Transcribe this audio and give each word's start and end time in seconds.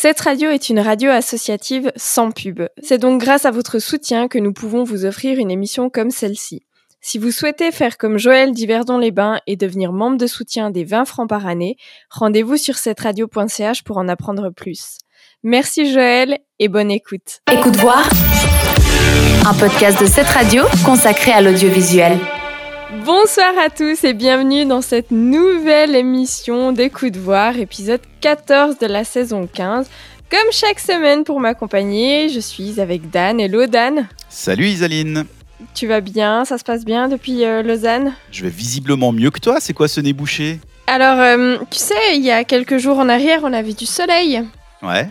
Cette 0.00 0.20
radio 0.20 0.48
est 0.50 0.68
une 0.68 0.78
radio 0.78 1.10
associative 1.10 1.90
sans 1.96 2.30
pub. 2.30 2.62
C'est 2.80 2.98
donc 2.98 3.20
grâce 3.20 3.46
à 3.46 3.50
votre 3.50 3.80
soutien 3.80 4.28
que 4.28 4.38
nous 4.38 4.52
pouvons 4.52 4.84
vous 4.84 5.04
offrir 5.04 5.40
une 5.40 5.50
émission 5.50 5.90
comme 5.90 6.12
celle-ci. 6.12 6.62
Si 7.00 7.18
vous 7.18 7.32
souhaitez 7.32 7.72
faire 7.72 7.98
comme 7.98 8.16
Joël 8.16 8.52
d'Yverdon-les-Bains 8.52 9.40
et 9.48 9.56
devenir 9.56 9.92
membre 9.92 10.16
de 10.16 10.28
soutien 10.28 10.70
des 10.70 10.84
20 10.84 11.04
francs 11.04 11.28
par 11.28 11.48
année, 11.48 11.78
rendez-vous 12.10 12.56
sur 12.56 12.76
cette 12.76 13.00
radio.ch 13.00 13.82
pour 13.82 13.96
en 13.96 14.06
apprendre 14.06 14.50
plus. 14.50 14.98
Merci 15.42 15.92
Joël 15.92 16.38
et 16.60 16.68
bonne 16.68 16.92
écoute. 16.92 17.40
Écoute 17.50 17.74
voir, 17.78 18.08
un 19.48 19.54
podcast 19.54 20.00
de 20.00 20.06
cette 20.06 20.28
radio 20.28 20.62
consacré 20.84 21.32
à 21.32 21.40
l'audiovisuel. 21.40 22.20
Bonsoir 23.08 23.54
à 23.58 23.70
tous 23.70 24.04
et 24.04 24.12
bienvenue 24.12 24.66
dans 24.66 24.82
cette 24.82 25.10
nouvelle 25.10 25.96
émission 25.96 26.72
d'Écoute 26.72 27.16
voir, 27.16 27.58
épisode 27.58 28.02
14 28.20 28.76
de 28.76 28.86
la 28.86 29.02
saison 29.02 29.48
15. 29.50 29.88
Comme 30.30 30.52
chaque 30.52 30.78
semaine 30.78 31.24
pour 31.24 31.40
m'accompagner, 31.40 32.28
je 32.28 32.38
suis 32.38 32.82
avec 32.82 33.08
Dan. 33.08 33.40
Hello 33.40 33.64
Dan. 33.64 34.08
Salut 34.28 34.66
Isaline. 34.66 35.24
Tu 35.74 35.86
vas 35.86 36.02
bien? 36.02 36.44
Ça 36.44 36.58
se 36.58 36.64
passe 36.64 36.84
bien 36.84 37.08
depuis 37.08 37.46
euh, 37.46 37.62
Lausanne? 37.62 38.12
Je 38.30 38.42
vais 38.42 38.50
visiblement 38.50 39.10
mieux 39.10 39.30
que 39.30 39.40
toi. 39.40 39.56
C'est 39.58 39.72
quoi 39.72 39.88
ce 39.88 40.02
nez 40.02 40.12
bouché? 40.12 40.60
Alors, 40.86 41.18
euh, 41.18 41.56
tu 41.70 41.78
sais, 41.78 42.14
il 42.14 42.22
y 42.22 42.30
a 42.30 42.44
quelques 42.44 42.76
jours 42.76 42.98
en 42.98 43.08
arrière, 43.08 43.40
on 43.42 43.54
avait 43.54 43.72
du 43.72 43.86
soleil. 43.86 44.42
Ouais. 44.82 45.08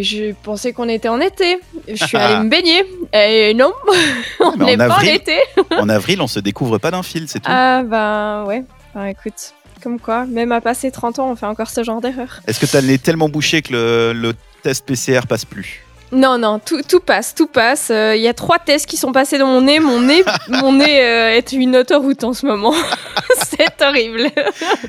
Je 0.00 0.32
pensais 0.42 0.72
qu'on 0.72 0.88
était 0.88 1.08
en 1.08 1.20
été. 1.20 1.58
Je 1.88 2.04
suis 2.04 2.16
allée 2.16 2.44
me 2.44 2.48
baigner. 2.48 2.84
Et 3.12 3.54
non, 3.54 3.72
on 4.40 4.56
n'est 4.56 4.76
pas 4.76 4.96
en 4.96 5.00
été. 5.00 5.36
en 5.78 5.88
avril, 5.88 6.20
on 6.22 6.26
se 6.26 6.40
découvre 6.40 6.78
pas 6.78 6.90
d'un 6.90 7.02
fil, 7.02 7.28
c'est 7.28 7.40
tout. 7.40 7.50
Ah 7.50 7.82
ben 7.82 8.44
ouais. 8.46 8.64
Ben, 8.94 9.06
écoute, 9.06 9.54
comme 9.82 9.98
quoi, 10.00 10.24
même 10.26 10.52
à 10.52 10.60
passer 10.60 10.90
30 10.90 11.18
ans, 11.18 11.30
on 11.30 11.36
fait 11.36 11.46
encore 11.46 11.70
ce 11.70 11.82
genre 11.82 12.00
d'erreur. 12.00 12.40
Est-ce 12.46 12.60
que 12.60 12.66
tu 12.66 12.76
as 12.76 12.80
le 12.80 12.86
nez 12.88 12.98
tellement 12.98 13.28
bouché 13.28 13.62
que 13.62 13.72
le, 13.72 14.12
le 14.12 14.34
test 14.62 14.86
PCR 14.86 15.20
passe 15.28 15.44
plus? 15.44 15.84
Non, 16.12 16.36
non, 16.36 16.58
tout, 16.58 16.82
tout 16.82 17.00
passe, 17.00 17.34
tout 17.34 17.46
passe. 17.46 17.86
Il 17.88 17.94
euh, 17.94 18.16
y 18.16 18.28
a 18.28 18.34
trois 18.34 18.58
tests 18.58 18.84
qui 18.84 18.98
sont 18.98 19.12
passés 19.12 19.38
dans 19.38 19.46
mon 19.46 19.62
nez. 19.62 19.80
Mon 19.80 20.02
nez, 20.02 20.22
mon 20.48 20.74
nez 20.74 21.00
euh, 21.00 21.34
est 21.34 21.52
une 21.52 21.74
autoroute 21.74 22.22
en 22.22 22.34
ce 22.34 22.44
moment. 22.44 22.74
c'est 23.48 23.82
horrible. 23.82 24.28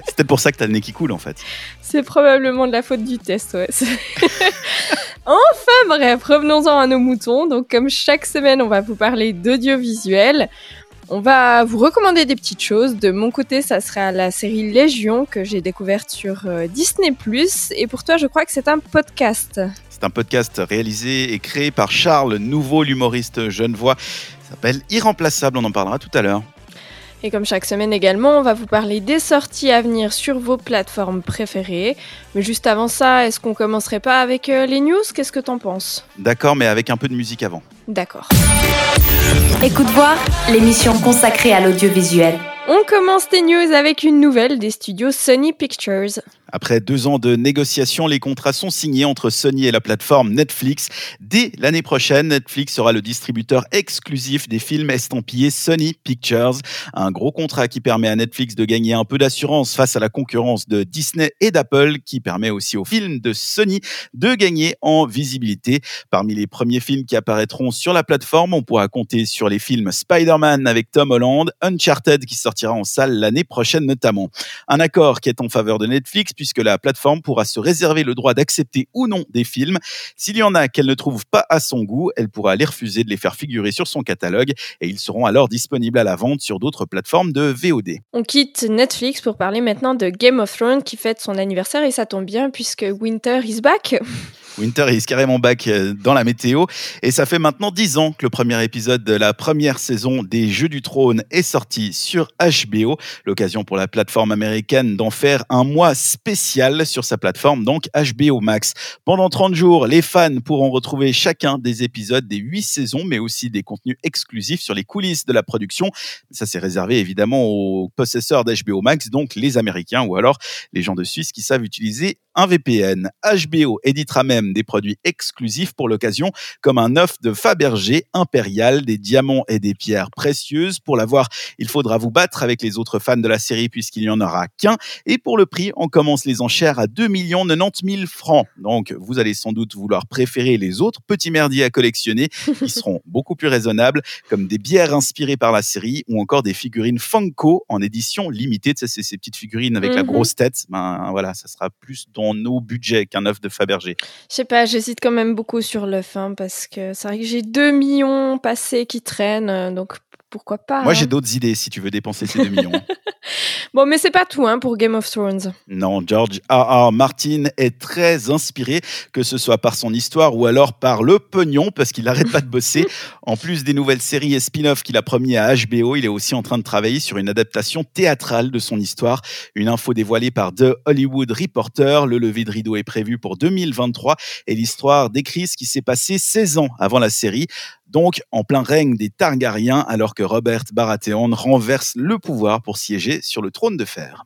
C'était 0.06 0.26
pour 0.26 0.42
ça 0.42 0.52
que 0.52 0.58
t'as 0.58 0.68
le 0.68 0.74
nez 0.74 0.82
qui 0.82 0.92
coule 0.92 1.14
en 1.14 1.18
fait. 1.18 1.38
C'est 1.82 2.04
probablement 2.04 2.68
de 2.68 2.74
la 2.74 2.82
faute 2.82 3.06
du 3.06 3.20
test, 3.20 3.54
ouais. 3.54 3.70
enfin 5.26 5.88
bref, 5.88 6.22
revenons-en 6.24 6.78
à 6.78 6.88
nos 6.88 7.00
moutons. 7.00 7.48
Donc 7.48 7.70
comme 7.70 7.90
chaque 7.90 8.26
semaine, 8.26 8.62
on 8.62 8.68
va 8.68 8.82
vous 8.82 8.96
parler 8.96 9.32
d'audiovisuel. 9.32 10.50
On 11.10 11.22
va 11.22 11.64
vous 11.64 11.78
recommander 11.78 12.26
des 12.26 12.36
petites 12.36 12.62
choses. 12.62 12.96
De 12.96 13.12
mon 13.12 13.30
côté, 13.30 13.62
ça 13.62 13.80
sera 13.82 14.12
la 14.12 14.32
série 14.32 14.72
Légion 14.72 15.26
que 15.26 15.44
j'ai 15.44 15.62
découverte 15.62 16.10
sur 16.10 16.48
euh, 16.48 16.68
Disney⁇ 16.68 17.12
Et 17.76 17.88
pour 17.88 18.04
toi, 18.04 18.18
je 18.18 18.28
crois 18.28 18.46
que 18.46 18.52
c'est 18.52 18.68
un 18.68 18.80
podcast. 18.80 19.62
C'est 19.94 20.04
un 20.04 20.10
podcast 20.10 20.60
réalisé 20.68 21.34
et 21.34 21.40
créé 21.40 21.70
par 21.70 21.92
Charles 21.92 22.38
Nouveau, 22.38 22.82
l'humoriste 22.82 23.50
genevois. 23.50 23.96
Ça 24.42 24.50
s'appelle 24.50 24.82
Irremplaçable, 24.90 25.60
on 25.60 25.64
en 25.64 25.72
parlera 25.72 26.00
tout 26.00 26.10
à 26.16 26.24
l'heure. 26.24 26.42
Et 27.22 27.30
comme 27.30 27.46
chaque 27.46 27.64
semaine 27.64 27.94
également, 27.94 28.40
on 28.40 28.42
va 28.42 28.56
vous 28.56 28.66
parler 28.66 29.02
des 29.02 29.20
sorties 29.20 29.70
à 29.70 29.84
venir 29.84 30.12
sur 30.12 30.40
vos 30.40 30.58
plateformes 30.58 31.22
préférées. 31.22 31.96
Mais 32.34 32.42
juste 32.42 32.66
avant 32.66 32.88
ça, 32.88 33.28
est-ce 33.28 33.40
qu'on 33.40 33.54
commencerait 33.54 34.00
pas 34.00 34.20
avec 34.20 34.50
euh, 34.50 34.66
les 34.66 34.82
news? 34.82 35.04
Qu'est-ce 35.14 35.32
que 35.32 35.40
t'en 35.40 35.60
penses? 35.60 36.08
D'accord, 36.18 36.56
mais 36.56 36.66
avec 36.66 36.90
un 36.90 36.98
peu 36.98 37.08
de 37.08 37.14
musique 37.14 37.44
avant. 37.44 37.62
D'accord. 37.88 38.28
Écoute 39.64 39.88
voir, 39.92 40.18
l'émission 40.52 40.98
consacrée 41.00 41.54
à 41.54 41.60
l'audiovisuel. 41.60 42.40
On 42.68 42.84
commence 42.88 43.30
tes 43.30 43.44
news 43.44 43.72
avec 43.72 44.02
une 44.02 44.20
nouvelle 44.20 44.58
des 44.58 44.72
studios 44.72 45.12
Sony 45.12 45.54
Pictures. 45.54 46.20
Après 46.56 46.80
deux 46.80 47.08
ans 47.08 47.18
de 47.18 47.36
négociations, 47.36 48.06
les 48.06 48.20
contrats 48.20 48.54
sont 48.54 48.70
signés 48.70 49.06
entre 49.06 49.32
Sony 49.32 49.66
et 49.66 49.72
la 49.72 49.82
plateforme 49.82 50.34
Netflix. 50.34 50.90
Dès 51.20 51.52
l'année 51.58 51.82
prochaine, 51.82 52.28
Netflix 52.28 52.76
sera 52.76 52.92
le 52.92 53.02
distributeur 53.02 53.66
exclusif 53.72 54.48
des 54.48 54.60
films 54.60 54.92
estampillés 54.92 55.50
Sony 55.50 55.96
Pictures. 56.04 56.60
Un 56.94 57.10
gros 57.10 57.32
contrat 57.32 57.68
qui 57.68 57.82
permet 57.82 58.08
à 58.08 58.16
Netflix 58.16 58.54
de 58.54 58.66
gagner 58.66 58.94
un 58.94 59.04
peu 59.04 59.18
d'assurance 59.18 59.76
face 59.76 59.96
à 59.96 60.00
la 60.00 60.10
concurrence 60.10 60.68
de 60.68 60.84
Disney 60.84 61.32
et 61.42 61.50
d'Apple, 61.50 61.98
qui 62.06 62.20
permet 62.20 62.52
aussi 62.52 62.78
aux 62.78 62.86
films 62.86 63.20
de 63.20 63.34
Sony 63.34 63.82
de 64.14 64.36
gagner 64.36 64.76
en 64.84 65.08
visibilité. 65.08 65.80
Parmi 66.12 66.36
les 66.36 66.46
premiers 66.46 66.82
films 66.82 67.06
qui 67.06 67.16
apparaîtront 67.16 67.72
sur 67.72 67.94
la 67.94 68.04
plateforme, 68.04 68.54
on 68.54 68.62
pourra 68.62 68.88
compter 68.90 69.26
sur 69.26 69.50
les 69.50 69.58
films 69.58 69.92
Spider-Man 69.92 70.68
avec 70.68 70.92
Tom 70.92 71.10
Holland, 71.10 71.50
Uncharted 71.62 72.26
qui 72.26 72.36
sortira 72.36 72.74
en 72.74 72.84
salle 72.84 73.14
l'année 73.16 73.44
prochaine 73.44 73.88
notamment. 73.88 74.30
Un 74.68 74.80
accord 74.80 75.20
qui 75.20 75.30
est 75.30 75.42
en 75.42 75.50
faveur 75.50 75.80
de 75.80 75.88
Netflix 75.88 76.32
puisque 76.44 76.60
la 76.60 76.78
plateforme 76.78 77.22
pourra 77.22 77.46
se 77.46 77.58
réserver 77.58 78.04
le 78.04 78.16
droit 78.16 78.34
d'accepter 78.34 78.90
ou 78.94 79.08
non 79.08 79.24
des 79.30 79.46
films. 79.46 79.78
S'il 80.18 80.36
y 80.36 80.44
en 80.44 80.54
a 80.56 80.68
qu'elle 80.68 80.88
ne 80.88 80.94
trouve 80.94 81.26
pas 81.26 81.46
à 81.48 81.62
son 81.62 81.86
goût, 81.86 82.12
elle 82.18 82.28
pourra 82.28 82.58
les 82.58 82.66
refuser 82.66 83.06
de 83.06 83.10
les 83.10 83.16
faire 83.16 83.34
figurer 83.34 83.72
sur 83.72 83.88
son 83.88 84.02
catalogue 84.02 84.52
et 84.82 84.90
ils 84.90 85.00
seront 85.00 85.26
alors 85.26 85.48
disponibles 85.48 85.98
à 85.98 86.04
la 86.04 86.18
vente 86.18 86.42
sur 86.42 86.60
d'autres 86.60 86.84
plateformes 86.84 87.32
de 87.32 87.44
VOD. 87.44 88.00
On 88.12 88.24
quitte 88.24 88.64
Netflix 88.64 89.22
pour 89.22 89.38
parler 89.38 89.62
maintenant 89.62 89.96
de 89.96 90.10
Game 90.10 90.42
of 90.42 90.54
Thrones 90.54 90.84
qui 90.84 90.98
fête 90.98 91.22
son 91.22 91.38
anniversaire 91.38 91.86
et 91.86 91.92
ça 91.92 92.06
tombe 92.06 92.26
bien 92.26 92.50
puisque 92.50 92.86
Winter 93.00 93.40
is 93.46 93.62
back. 93.62 93.96
Winter 94.60 94.86
is 94.92 95.02
carrément 95.02 95.40
back 95.40 95.68
euh, 95.68 95.94
dans 95.94 96.14
la 96.14 96.24
météo. 96.24 96.66
Et 97.02 97.10
ça 97.10 97.26
fait 97.26 97.40
maintenant 97.40 97.72
10 97.72 97.98
ans 97.98 98.12
que 98.12 98.24
le 98.24 98.30
premier 98.30 98.64
épisode 98.64 99.04
de 99.04 99.14
la 99.14 99.34
première 99.34 99.80
saison 99.80 100.22
des 100.22 100.50
Jeux 100.50 100.70
du 100.70 100.82
Trône 100.82 101.24
est 101.32 101.42
sorti 101.42 101.92
sur 101.92 102.28
HBO. 102.40 102.98
L'occasion 103.26 103.64
pour 103.64 103.78
la 103.78 103.88
plateforme 103.88 104.32
américaine 104.32 104.96
d'en 104.96 105.10
faire 105.10 105.44
un 105.50 105.64
mois 105.64 105.96
spécial 105.96 106.86
sur 106.86 107.04
sa 107.04 107.18
plateforme, 107.18 107.64
donc 107.64 107.90
HBO 107.96 108.42
Max. 108.42 108.74
Pendant 109.06 109.30
30 109.30 109.56
jours, 109.56 109.88
les 109.88 110.04
fans 110.04 110.40
pourront 110.40 110.70
retrouver 110.70 111.14
chacun 111.14 111.58
des 111.58 111.84
épisodes 111.84 112.28
des 112.28 112.38
8 112.38 112.62
saisons, 112.62 113.04
mais 113.06 113.20
aussi 113.20 113.50
des 113.50 113.64
contenus 113.64 113.98
exclusifs 114.04 114.62
sur 114.62 114.76
les 114.76 114.84
coulisses 114.84 115.26
de 115.26 115.34
la 115.34 115.42
production. 115.42 115.90
Ça, 116.30 116.46
c'est 116.46 116.60
réservé 116.60 117.00
évidemment 117.00 117.44
aux 117.44 117.90
possesseurs 117.96 118.46
d'HBO 118.46 118.82
Max, 118.82 119.10
donc 119.10 119.34
les 119.36 119.58
Américains 119.58 120.04
ou 120.04 120.16
alors 120.16 120.38
les 120.74 120.84
gens 120.84 120.96
de 120.96 121.04
Suisse 121.04 121.32
qui 121.32 121.42
savent 121.42 121.64
utiliser 121.64 122.20
un 122.36 122.48
VPN. 122.48 123.10
HBO 123.24 123.80
éditera 123.84 124.24
même 124.24 124.54
des 124.54 124.64
produits 124.64 124.98
exclusifs 125.04 125.74
pour 125.74 125.88
l'occasion, 125.88 126.32
comme 126.62 126.78
un 126.78 126.96
œuf 126.96 127.22
de 127.22 127.34
Fabergé 127.34 128.06
impérial, 128.14 128.84
des 128.86 128.98
diamants 128.98 129.44
et 129.48 129.60
des 129.60 129.74
pierres 129.74 130.12
précieuses. 130.12 130.80
Pour 130.80 130.98
l'avoir, 130.98 131.30
il 131.58 131.68
faudra 131.68 131.98
vous 131.98 132.12
battre 132.12 132.44
avec 132.44 132.62
les 132.62 132.78
autres 132.78 133.00
fans 133.00 133.18
de 133.18 133.28
la 133.28 133.40
série 133.40 133.70
puisqu'il 133.70 134.02
n'y 134.04 134.10
en 134.10 134.22
aura 134.22 134.48
qu'un. 134.48 134.78
Et 135.06 135.18
pour 135.18 135.38
le 135.38 135.46
prix, 135.46 135.72
on 135.76 135.88
commence 135.88 136.26
les 136.26 136.42
enchères 136.42 136.80
à 136.80 136.88
2 136.88 137.08
90 137.08 137.82
000 137.98 138.08
francs. 138.08 138.48
Donc, 138.58 138.94
vous 139.00 139.20
allez 139.20 139.34
sans 139.34 139.52
doute 139.52 139.76
vouloir 139.76 140.08
préférer 140.08 140.58
les 140.58 140.82
autres 140.82 141.02
petits 141.06 141.32
merdiers 141.32 141.64
à 141.64 141.70
collectionner 141.70 142.30
qui 142.30 142.70
seront 142.70 143.02
beaucoup 143.06 143.36
plus 143.36 143.48
raisonnables, 143.48 144.02
comme 144.30 144.48
des 144.48 144.58
bières 144.58 144.94
inspirées 144.94 145.38
par 145.38 145.52
la 145.52 145.62
série 145.62 146.04
ou 146.08 146.22
encore 146.22 146.44
des 146.44 146.54
figurines 146.54 147.00
Funko 147.00 147.66
en 147.70 147.82
édition 147.82 148.30
limitée. 148.30 148.74
c'est 148.76 148.88
ces 148.88 149.18
petites 149.18 149.36
figurines 149.36 149.76
avec 149.76 149.94
la 149.94 150.04
mhm. 150.04 150.12
grosse 150.12 150.36
tête. 150.36 150.66
Ben 150.70 151.10
voilà, 151.12 151.34
ça 151.34 151.48
sera 151.48 151.70
plus 151.70 152.08
dans 152.14 152.23
nos 152.34 152.62
budgets 152.62 153.06
qu'un 153.06 153.26
œuf 153.26 153.42
de 153.42 153.50
Fabergé 153.50 153.98
Je 154.30 154.36
sais 154.36 154.46
pas, 154.46 154.66
j'hésite 154.66 155.00
quand 155.02 155.12
même 155.12 155.36
beaucoup 155.36 155.62
sur 155.62 155.86
l'œuf, 155.86 156.16
hein, 156.16 156.34
parce 156.36 156.68
que 156.68 156.94
c'est 156.94 157.08
vrai 157.08 157.20
que 157.20 157.26
j'ai 157.26 157.42
2 157.42 157.72
millions 157.72 158.38
passés 158.38 158.86
qui 158.86 159.02
traînent, 159.02 159.50
euh, 159.50 159.72
donc 159.72 159.98
pourquoi 160.30 160.58
pas. 160.58 160.84
Moi, 160.84 160.94
j'ai 160.94 161.04
hein. 161.04 161.08
d'autres 161.08 161.36
idées 161.36 161.56
si 161.56 161.70
tu 161.70 161.82
veux 161.82 161.92
dépenser 161.92 162.26
ces 162.26 162.40
2 162.40 162.50
millions. 162.50 162.72
bon, 163.74 163.86
mais 163.86 163.98
c'est 163.98 164.12
pas 164.12 164.26
tout 164.26 164.48
hein, 164.48 164.60
pour 164.60 164.78
Game 164.78 164.96
of 164.96 165.10
Thrones. 165.10 165.54
Non, 165.68 166.02
George 166.06 166.42
R. 166.50 166.88
R. 166.88 166.92
Martin 166.92 167.46
est 167.58 167.80
très 167.80 168.30
inspiré, 168.30 168.82
que 169.12 169.24
ce 169.24 169.38
soit 169.38 169.58
par 169.58 169.76
son 169.76 169.94
histoire 169.94 170.36
ou 170.36 170.46
alors 170.46 170.74
par 170.74 171.04
le 171.04 171.20
pognon, 171.20 171.72
parce 171.72 171.92
qu'il 171.92 172.06
n'arrête 172.06 172.32
pas 172.32 172.42
de 172.42 172.48
bosser. 172.48 172.86
En 173.26 173.38
plus 173.38 173.64
des 173.64 173.74
nouvelles 173.74 174.02
séries 174.02 174.34
et 174.34 174.40
spin-offs 174.42 174.84
qu'il 174.84 174.98
a 174.98 175.02
promis 175.02 175.38
à 175.38 175.56
HBO, 175.56 175.96
il 175.96 176.04
est 176.04 176.10
aussi 176.10 176.36
en 176.36 176.44
train 176.44 176.58
de 176.58 176.64
travailler 176.64 177.00
sur 177.00 177.18
une 177.18 177.30
adaptation 177.30 177.86
théâtrale 177.86 178.52
de 178.52 178.60
son 178.60 178.80
histoire. 178.80 179.22
Une 179.56 179.70
info 179.70 179.94
dévoilée 179.94 180.30
par 180.30 180.54
The 180.54 180.76
Hollywood 180.86 181.32
Reporter. 181.32 182.06
Le 182.06 182.18
lever 182.18 182.44
de 182.44 182.52
rideau 182.52 182.76
est 182.76 182.84
prévu 182.84 183.18
pour 183.18 183.38
2023 183.38 184.18
et 184.48 184.56
l'histoire 184.56 185.10
décrit 185.10 185.48
ce 185.48 185.56
qui 185.56 185.66
s'est 185.66 185.82
passé 185.82 186.18
16 186.18 186.58
ans 186.58 186.70
avant 186.80 187.00
la 187.00 187.10
série 187.10 187.48
donc 187.94 188.22
en 188.32 188.44
plein 188.44 188.64
règne 188.64 188.98
des 188.98 189.10
Targaryens, 189.10 189.86
alors 189.88 190.16
que 190.16 190.24
Robert 190.24 190.64
Baratheon 190.74 191.30
renverse 191.32 191.94
le 191.96 192.18
pouvoir 192.18 192.64
pour 192.64 192.78
siéger 192.78 193.22
sur 193.22 193.42
le 193.42 193.52
trône 193.52 193.78
de 193.78 193.86
fer. 193.86 194.26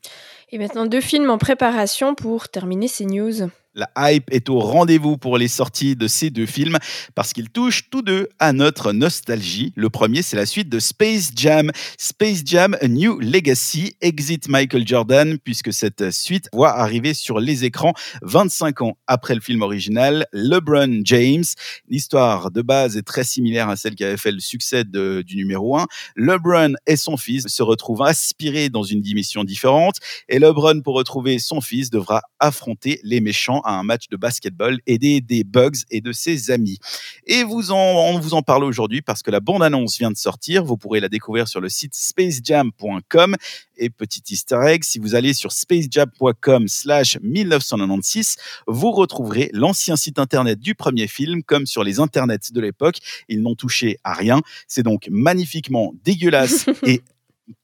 Et 0.49 0.57
maintenant 0.57 0.85
deux 0.85 1.01
films 1.01 1.29
en 1.29 1.37
préparation 1.37 2.15
pour 2.15 2.47
terminer 2.47 2.87
ces 2.87 3.05
news. 3.05 3.49
La 3.77 3.91
hype 4.11 4.33
est 4.33 4.49
au 4.49 4.57
rendez-vous 4.57 5.17
pour 5.17 5.37
les 5.37 5.47
sorties 5.47 5.95
de 5.95 6.07
ces 6.07 6.31
deux 6.31 6.47
films 6.47 6.79
parce 7.13 7.31
qu'ils 7.31 7.51
touchent 7.51 7.91
tous 7.91 8.01
deux 8.01 8.27
à 8.39 8.51
notre 8.51 8.91
nostalgie. 8.91 9.71
Le 9.75 9.91
premier, 9.91 10.23
c'est 10.23 10.35
la 10.35 10.47
suite 10.47 10.67
de 10.67 10.79
Space 10.79 11.29
Jam. 11.35 11.69
Space 11.99 12.41
Jam 12.43 12.75
A 12.81 12.87
New 12.87 13.19
Legacy, 13.19 13.95
Exit 14.01 14.49
Michael 14.49 14.87
Jordan, 14.87 15.37
puisque 15.37 15.71
cette 15.71 16.09
suite 16.09 16.49
voit 16.53 16.71
arriver 16.71 17.13
sur 17.13 17.39
les 17.39 17.65
écrans 17.65 17.93
25 18.23 18.81
ans 18.81 18.97
après 19.05 19.35
le 19.35 19.41
film 19.41 19.61
original, 19.61 20.25
LeBron 20.33 21.01
James. 21.03 21.45
L'histoire 21.87 22.49
de 22.49 22.63
base 22.63 22.97
est 22.97 23.05
très 23.05 23.23
similaire 23.23 23.69
à 23.69 23.75
celle 23.75 23.93
qui 23.93 24.03
avait 24.03 24.17
fait 24.17 24.31
le 24.31 24.39
succès 24.39 24.85
du 24.85 25.35
numéro 25.35 25.77
1. 25.77 25.85
LeBron 26.15 26.73
et 26.87 26.95
son 26.95 27.15
fils 27.15 27.47
se 27.47 27.61
retrouvent 27.61 28.01
aspirés 28.01 28.69
dans 28.69 28.81
une 28.81 29.01
dimension 29.01 29.43
différente 29.43 29.97
et 30.29 30.39
LeBron, 30.39 30.81
pour 30.81 30.95
retrouver 30.95 31.37
son 31.37 31.61
fils, 31.61 31.91
devra 31.91 32.23
affronter 32.39 32.99
les 33.03 33.21
méchants 33.21 33.61
à 33.67 33.73
un 33.73 33.83
match 33.83 34.07
de 34.09 34.15
basketball 34.15 34.79
aidé 34.87 35.21
des 35.21 35.43
Bugs 35.43 35.83
et 35.91 36.01
de 36.01 36.11
ses 36.13 36.51
amis. 36.51 36.79
Et 37.25 37.43
vous 37.43 37.71
en, 37.71 37.77
on 37.77 38.19
vous 38.19 38.33
en 38.33 38.41
parle 38.41 38.63
aujourd'hui 38.63 39.01
parce 39.01 39.21
que 39.21 39.29
la 39.29 39.41
bande-annonce 39.41 39.97
vient 39.97 40.09
de 40.09 40.17
sortir. 40.17 40.63
Vous 40.63 40.77
pourrez 40.77 41.01
la 41.01 41.09
découvrir 41.09 41.47
sur 41.47 41.61
le 41.61 41.69
site 41.69 41.93
spacejam.com. 41.93 43.35
Et 43.79 43.89
petit 43.89 44.23
easter 44.29 44.59
egg, 44.65 44.83
si 44.83 44.97
vous 44.97 45.13
allez 45.13 45.33
sur 45.33 45.51
spacejam.com 45.51 46.67
slash 46.67 47.19
1996, 47.21 48.37
vous 48.65 48.91
retrouverez 48.91 49.49
l'ancien 49.53 49.95
site 49.95 50.17
internet 50.17 50.59
du 50.59 50.73
premier 50.73 51.07
film 51.07 51.43
comme 51.43 51.65
sur 51.65 51.83
les 51.83 51.99
internets 51.99 52.51
de 52.51 52.61
l'époque. 52.61 52.99
Ils 53.27 53.41
n'ont 53.41 53.55
touché 53.55 53.97
à 54.03 54.13
rien. 54.13 54.41
C'est 54.67 54.83
donc 54.83 55.07
magnifiquement 55.11 55.93
dégueulasse 56.03 56.65
et 56.85 57.01